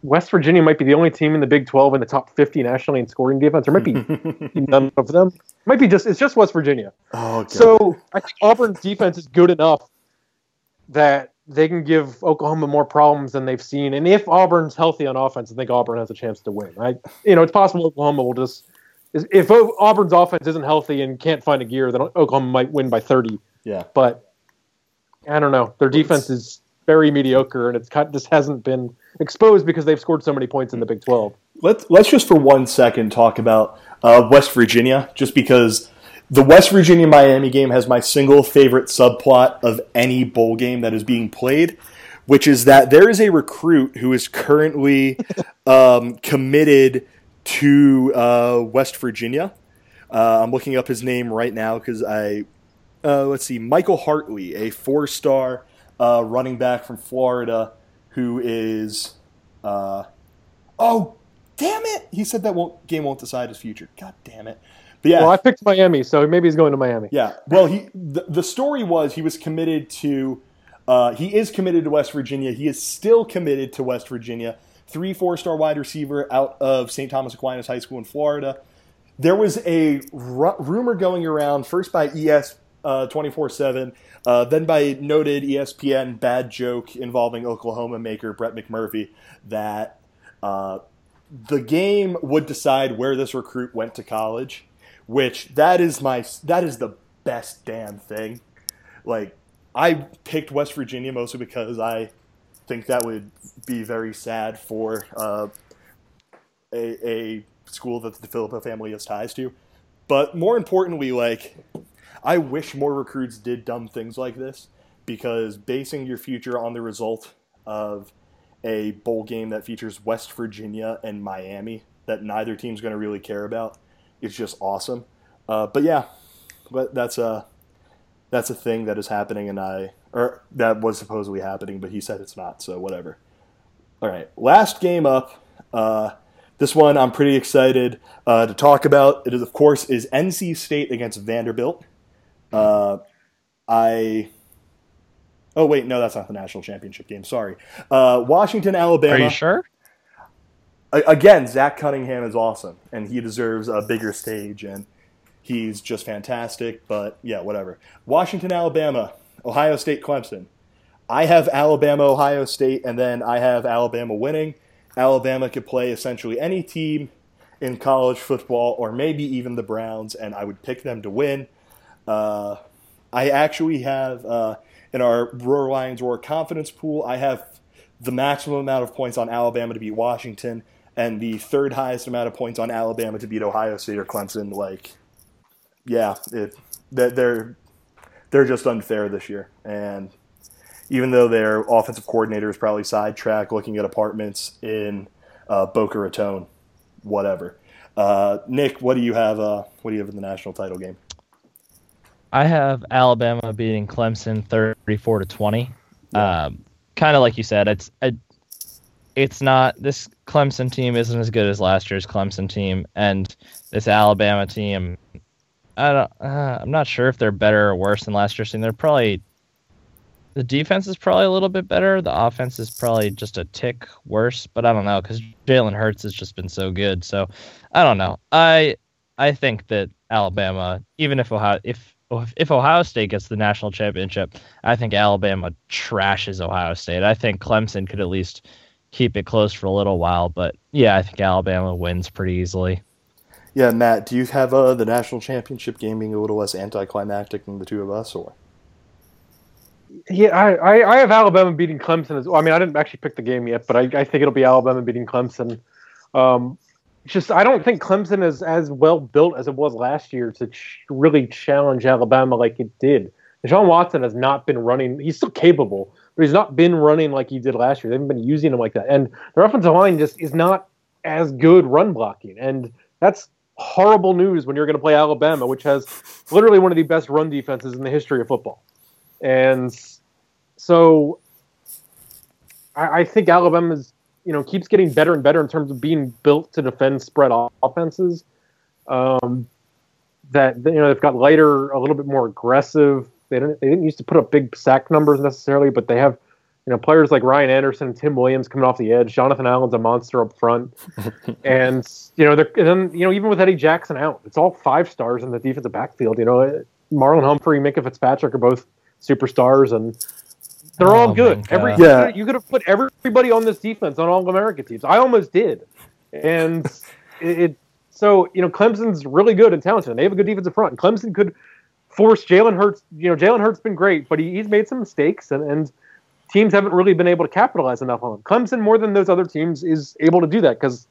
[0.03, 2.63] West Virginia might be the only team in the Big 12 in the top 50
[2.63, 3.65] nationally in scoring defense.
[3.65, 3.83] There might
[4.53, 5.27] be none of them.
[5.27, 6.93] It might be just it's just West Virginia.
[7.13, 7.51] Oh, God.
[7.51, 9.89] So I think Auburn's defense is good enough
[10.89, 13.93] that they can give Oklahoma more problems than they've seen.
[13.93, 16.73] And if Auburn's healthy on offense, I think Auburn has a chance to win.
[16.79, 16.95] I,
[17.25, 18.67] you know, it's possible Oklahoma will just
[19.13, 22.99] if Auburn's offense isn't healthy and can't find a gear, then Oklahoma might win by
[22.99, 23.39] 30.
[23.63, 23.83] yeah.
[23.93, 24.31] But
[25.27, 25.73] I don't know.
[25.79, 30.33] Their defense is very mediocre, and it's just hasn't been exposed because they've scored so
[30.33, 31.35] many points in the Big 12.
[31.61, 35.91] Let's let's just for one second talk about uh, West Virginia, just because
[36.31, 40.95] the West Virginia Miami game has my single favorite subplot of any bowl game that
[40.95, 41.77] is being played,
[42.25, 45.19] which is that there is a recruit who is currently
[45.67, 47.07] um, committed
[47.43, 49.53] to uh, West Virginia.
[50.09, 52.45] Uh, I'm looking up his name right now because I
[53.03, 55.65] uh, let's see, Michael Harley, a four-star
[55.99, 57.73] uh, running back from Florida,
[58.09, 59.13] who is
[59.63, 60.03] uh,
[60.77, 61.15] oh
[61.57, 62.07] damn it!
[62.11, 63.89] He said that won't, game won't decide his future.
[63.99, 64.59] God damn it!
[65.01, 67.09] But yeah, Well, I picked Miami, so maybe he's going to Miami.
[67.11, 67.33] yeah.
[67.47, 70.41] Well, he the, the story was he was committed to.
[70.87, 72.51] Uh, he is committed to West Virginia.
[72.51, 74.57] He is still committed to West Virginia.
[74.87, 77.11] Three four star wide receiver out of St.
[77.11, 78.59] Thomas Aquinas High School in Florida.
[79.19, 83.93] There was a ru- rumor going around first by ES twenty four seven,
[84.25, 89.09] then by noted ESPN bad joke involving Oklahoma maker Brett McMurphy
[89.47, 89.99] that
[90.41, 90.79] uh,
[91.47, 94.65] the game would decide where this recruit went to college,
[95.07, 98.41] which that is my that is the best damn thing.
[99.05, 99.35] Like
[99.75, 102.09] I picked West Virginia mostly because I
[102.67, 103.31] think that would
[103.65, 105.47] be very sad for uh,
[106.73, 109.53] a, a school that the Philippa family has ties to.
[110.07, 111.55] But more importantly, like
[112.23, 114.67] I wish more recruits did dumb things like this
[115.05, 117.33] because basing your future on the result
[117.65, 118.11] of
[118.63, 123.19] a bowl game that features West Virginia and Miami that neither team's going to really
[123.19, 123.77] care about
[124.21, 125.05] is just awesome.
[125.47, 126.05] Uh, but yeah,
[126.69, 127.45] but that's a
[128.31, 132.01] that's a thing that is happening, and I or that was supposedly happening, but he
[132.01, 133.17] said it's not, so whatever.
[134.01, 135.43] All right, last game up.
[135.73, 136.11] Uh,
[136.57, 139.25] this one I'm pretty excited uh, to talk about.
[139.25, 141.85] It is, of course, is NC State against Vanderbilt.
[142.51, 142.97] Uh,
[143.67, 144.29] I.
[145.55, 147.23] Oh wait, no, that's not the national championship game.
[147.23, 147.55] Sorry,
[147.91, 149.15] uh, Washington, Alabama.
[149.15, 149.63] Are you sure?
[150.91, 154.87] Again, Zach Cunningham is awesome, and he deserves a bigger stage, and
[155.41, 156.87] he's just fantastic.
[156.87, 157.77] But yeah, whatever.
[158.05, 159.13] Washington, Alabama,
[159.45, 160.45] Ohio State, Clemson.
[161.07, 164.55] I have Alabama, Ohio State, and then I have Alabama winning.
[164.95, 167.09] Alabama could play essentially any team
[167.61, 171.47] in college football, or maybe even the Browns, and I would pick them to win.
[172.09, 172.57] Uh,
[173.13, 174.55] I actually have uh,
[174.91, 177.59] in our Roar Lions Roar confidence pool, I have
[178.01, 180.63] the maximum amount of points on Alabama to beat Washington,
[180.95, 184.51] and the third highest amount of points on Alabama to beat Ohio State or Clemson.
[184.51, 184.93] Like,
[185.85, 186.55] yeah, it
[186.91, 187.55] they're
[188.31, 190.09] they're just unfair this year, and
[190.89, 195.07] even though their offensive coordinator is probably sidetracked looking at apartments in
[195.47, 196.47] uh, Boca Raton,
[197.03, 197.55] whatever.
[197.95, 199.39] Uh, Nick, what do you have?
[199.39, 200.97] Uh, what do you have in the national title game?
[202.31, 205.69] I have Alabama beating Clemson 34 to 20.
[206.13, 206.63] Um,
[206.95, 208.13] kind of like you said, it's a,
[209.15, 213.35] it's not this Clemson team isn't as good as last year's Clemson team, and
[213.71, 214.97] this Alabama team.
[215.77, 216.11] I don't.
[216.19, 218.61] Uh, I'm not sure if they're better or worse than last year's team.
[218.61, 219.21] They're probably
[220.35, 222.01] the defense is probably a little bit better.
[222.01, 226.03] The offense is probably just a tick worse, but I don't know because Jalen Hurts
[226.03, 227.03] has just been so good.
[227.03, 227.27] So
[227.73, 228.17] I don't know.
[228.31, 228.75] I
[229.17, 234.35] I think that Alabama, even if Ohio if if Ohio State gets the national championship,
[234.63, 237.03] I think Alabama trashes Ohio State.
[237.03, 238.47] I think Clemson could at least
[238.91, 242.81] keep it close for a little while, but yeah, I think Alabama wins pretty easily.
[243.53, 247.45] Yeah, Matt, do you have uh, the national championship game being a little less anticlimactic
[247.45, 248.33] than the two of us, or?
[250.09, 252.39] Yeah, I, I, I have Alabama beating Clemson as well.
[252.39, 254.43] I mean, I didn't actually pick the game yet, but I, I think it'll be
[254.43, 255.59] Alabama beating Clemson.
[256.13, 256.57] Um,
[257.09, 260.31] it's just I don't think Clemson is as well built as it was last year
[260.33, 263.11] to ch- really challenge Alabama like it did.
[263.43, 264.99] Deshaun Watson has not been running.
[264.99, 267.89] He's still capable, but he's not been running like he did last year.
[267.89, 270.67] They haven't been using him like that, and their offensive line just is not
[271.03, 275.63] as good run blocking, and that's horrible news when you're going to play Alabama, which
[275.63, 275.87] has
[276.29, 278.61] literally one of the best run defenses in the history of football.
[279.23, 279.75] And
[280.57, 281.17] so
[282.75, 283.93] I, I think Alabama's
[284.29, 287.31] you know keeps getting better and better in terms of being built to defend spread
[287.63, 288.23] offenses.
[288.85, 289.47] Um,
[290.29, 293.09] that you know they've got lighter, a little bit more aggressive.
[293.29, 296.15] They didn't they didn't used to put up big sack numbers necessarily, but they have
[296.67, 299.11] you know players like Ryan Anderson, Tim Williams coming off the edge.
[299.11, 300.77] Jonathan Allen's a monster up front,
[301.43, 301.83] and
[302.15, 304.91] you know they're and then you know even with Eddie Jackson out, it's all five
[304.91, 306.19] stars in the defensive backfield.
[306.19, 306.63] You know
[306.93, 308.67] Marlon Humphrey, Minkah Fitzpatrick are both
[309.01, 309.97] superstars, and
[310.79, 311.45] they're Oh, all good.
[311.51, 312.07] Every Yeah.
[312.07, 314.83] you could have put everybody on this defense on all American teams.
[314.83, 315.61] I almost did,
[316.13, 316.65] and
[317.21, 317.55] it, it.
[317.91, 319.91] So you know, Clemson's really good and talented.
[319.91, 320.71] and They have a good defensive front.
[320.71, 321.35] And Clemson could
[321.89, 322.81] force Jalen Hurts.
[322.97, 325.71] You know, Jalen Hurts been great, but he, he's made some mistakes, and, and
[326.31, 328.23] teams haven't really been able to capitalize enough on him.
[328.23, 330.87] Clemson, more than those other teams, is able to do that because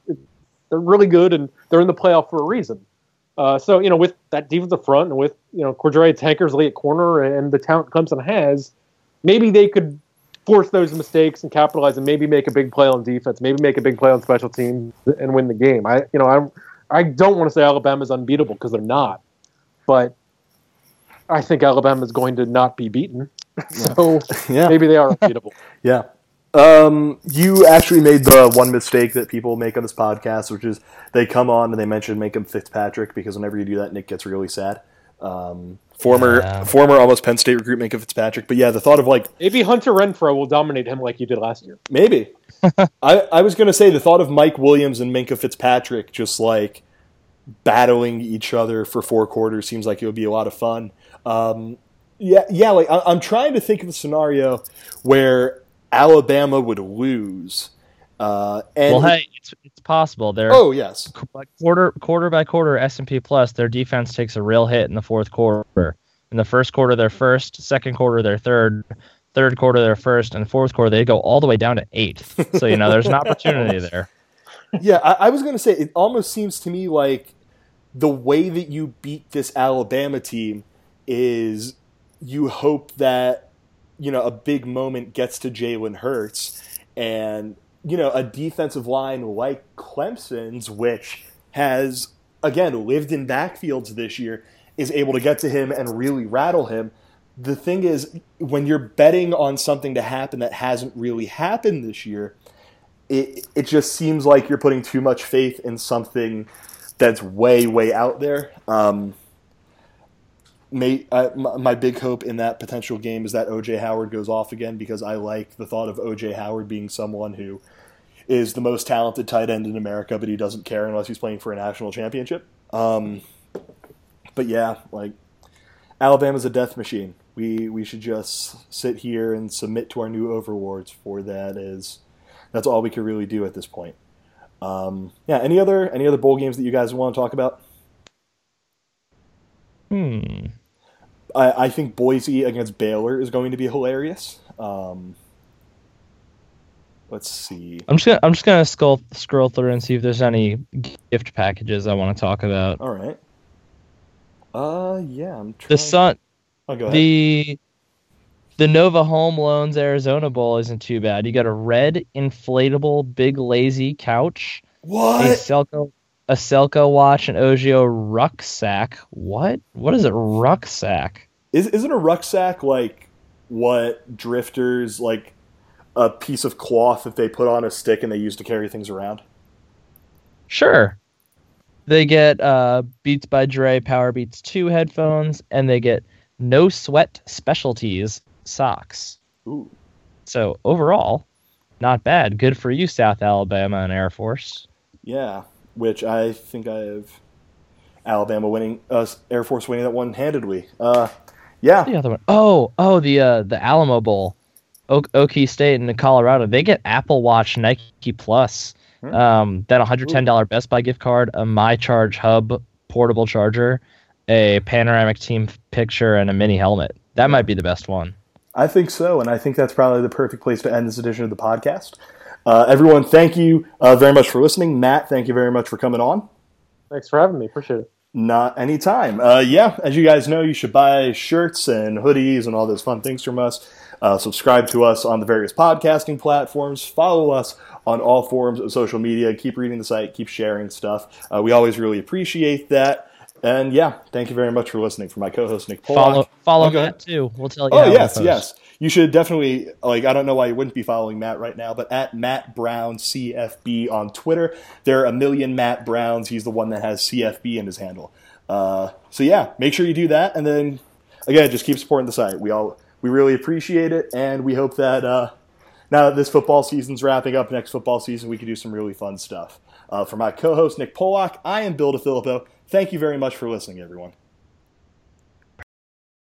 [0.68, 2.84] they're really good and they're in the playoff for a reason.
[3.39, 6.74] Uh, so you know, with that defensive front and with you know Cordrea Tankersley at
[6.74, 8.72] corner and the talent Clemson has,
[9.22, 9.98] maybe they could
[10.46, 13.76] force those mistakes and capitalize and maybe make a big play on defense, maybe make
[13.76, 15.86] a big play on special teams and win the game.
[15.86, 19.20] I you know I I don't want to say Alabama's unbeatable because they're not,
[19.86, 20.14] but
[21.28, 23.30] I think Alabama's going to not be beaten.
[23.70, 24.68] So Yeah.
[24.68, 25.52] maybe they are unbeatable.
[25.82, 26.04] Yeah.
[26.54, 30.80] Um, you actually made the one mistake that people make on this podcast, which is
[31.12, 34.24] they come on and they mention Minkah Fitzpatrick because whenever you do that, Nick gets
[34.24, 34.80] really sad.
[35.20, 36.64] Um, former Yeah.
[36.64, 39.92] former almost Penn State recruit Minkah Fitzpatrick, but yeah, the thought of like maybe Hunter
[39.92, 41.78] Renfro will dominate him like you did last year.
[41.90, 42.30] maybe
[43.02, 46.82] I, I was gonna say the thought of Mike Williams and Minkah Fitzpatrick just like
[47.64, 50.92] battling each other for four quarters seems like it would be a lot of fun.
[51.26, 51.78] Um,
[52.18, 52.70] yeah, yeah.
[52.70, 54.62] Like I, I'm trying to think of a scenario
[55.02, 55.62] where
[55.92, 57.70] Alabama would lose.
[58.18, 60.32] Uh, and Well, hey, it's, it's possible.
[60.32, 61.12] They're oh yes,
[61.60, 63.52] quarter quarter by quarter S and P plus.
[63.52, 65.96] Their defense takes a real hit in the fourth quarter.
[66.30, 67.62] In the first quarter, they're first.
[67.62, 68.84] Second quarter, they're third.
[69.34, 72.58] Third quarter, they're first, and fourth quarter, they go all the way down to eighth.
[72.58, 74.08] So you know, there's an opportunity there.
[74.80, 74.96] yeah.
[74.96, 77.34] I, I was gonna say it almost seems to me like
[77.94, 80.64] the way that you beat this Alabama team
[81.06, 81.74] is
[82.20, 83.50] you hope that
[83.98, 87.54] you know a big moment gets to Jalen Hurts and
[87.89, 92.09] you know a defensive line like Clemson's, which has
[92.43, 94.45] again lived in backfields this year,
[94.76, 96.91] is able to get to him and really rattle him.
[97.36, 102.05] The thing is, when you're betting on something to happen that hasn't really happened this
[102.05, 102.34] year,
[103.09, 106.49] it it just seems like you're putting too much faith in something
[106.99, 108.53] that's way way out there.
[108.66, 109.14] Um,
[110.70, 114.28] may, uh, my, my big hope in that potential game is that OJ Howard goes
[114.28, 117.61] off again because I like the thought of OJ Howard being someone who
[118.28, 121.38] is the most talented tight end in America, but he doesn't care unless he's playing
[121.38, 122.46] for a national championship.
[122.72, 123.22] Um,
[124.34, 125.12] but yeah, like
[126.00, 127.14] Alabama's a death machine.
[127.34, 131.56] We we should just sit here and submit to our new overlords for that.
[131.56, 132.00] Is
[132.52, 133.94] that's all we can really do at this point.
[134.60, 135.38] Um, yeah.
[135.38, 137.62] Any other any other bowl games that you guys want to talk about?
[139.88, 140.46] Hmm.
[141.34, 144.38] I, I think Boise against Baylor is going to be hilarious.
[144.58, 145.14] Um,
[147.11, 147.80] let's see.
[147.88, 150.59] I'm just gonna I'm just gonna scroll scroll through and see if there's any
[151.11, 152.80] gift packages I want to talk about.
[152.80, 153.18] All right.
[154.54, 155.36] Uh, yeah.
[155.38, 155.68] I'm trying.
[155.68, 156.18] The Sun
[156.68, 156.94] Oh, go ahead.
[156.94, 157.59] the
[158.59, 161.26] the Nova Home Loans Arizona Bowl isn't too bad.
[161.26, 165.24] You got a red inflatable big lazy couch, What?
[165.26, 165.28] a?
[165.34, 165.92] Selco
[166.30, 168.98] a Selco watch, an Ogio rucksack.
[169.11, 169.61] What?
[169.72, 171.26] What is a rucksack?
[171.52, 173.09] Is isn't a rucksack like
[173.48, 175.32] what drifters like
[175.99, 178.68] a piece of cloth that they put on a stick and they use to carry
[178.68, 179.20] things around?
[180.46, 180.96] Sure.
[181.86, 186.05] They get uh, Beats by Dre Power Beats 2 headphones, and they get
[186.38, 189.18] No Sweat Specialties socks.
[189.46, 189.68] Ooh.
[190.24, 191.26] So overall,
[191.80, 192.38] not bad.
[192.38, 194.68] Good for you, South Alabama and Air Force.
[195.03, 195.42] Yeah,
[195.74, 197.11] which I think I have
[198.07, 200.68] Alabama winning, uh, Air Force winning that one handedly.
[200.78, 201.09] Uh,
[201.61, 204.36] yeah, The other one, oh, oh, the uh, the Alamo Bowl,
[204.89, 206.47] Oak, Okie State and Colorado.
[206.47, 209.14] They get Apple Watch Nike Plus, Hmm.
[209.14, 213.80] um, that $110 Best Buy gift card, a My Charge Hub portable charger,
[214.28, 216.97] a panoramic team picture, and a mini helmet.
[217.14, 218.14] That might be the best one.
[218.55, 221.22] I think so, and I think that's probably the perfect place to end this edition
[221.22, 221.95] of the podcast.
[222.45, 224.80] Uh, everyone, thank you uh, very much for listening.
[224.80, 226.28] Matt, thank you very much for coming on.
[226.91, 227.47] Thanks for having me.
[227.47, 227.91] Appreciate it.
[228.14, 229.20] Not anytime.
[229.20, 232.80] Uh, yeah, as you guys know, you should buy shirts and hoodies and all those
[232.82, 233.70] fun things from us.
[234.01, 236.84] Uh, subscribe to us on the various podcasting platforms.
[236.84, 239.34] Follow us on all forms of social media.
[239.34, 240.14] Keep reading the site.
[240.14, 241.28] Keep sharing stuff.
[241.32, 243.11] Uh, we always really appreciate that.
[243.42, 245.09] And yeah, thank you very much for listening.
[245.09, 246.05] For my co-host Nick Pollock.
[246.05, 247.30] Follow follow Oh, Matt too.
[247.36, 247.70] We'll tell you.
[247.72, 248.55] Oh yes, yes.
[248.80, 250.05] You should definitely like.
[250.05, 252.96] I don't know why you wouldn't be following Matt right now, but at Matt Brown
[252.96, 256.28] CFB on Twitter, there are a million Matt Browns.
[256.28, 258.12] He's the one that has CFB in his handle.
[258.49, 260.80] Uh, so yeah, make sure you do that, and then
[261.26, 262.40] again, just keep supporting the site.
[262.40, 265.30] We all we really appreciate it, and we hope that uh,
[265.90, 268.94] now that this football season's wrapping up, next football season, we can do some really
[268.94, 269.61] fun stuff.
[269.88, 272.46] Uh, for my co-host Nick Pollock, I am Bill DiFilippo.
[272.68, 274.12] Thank you very much for listening, everyone.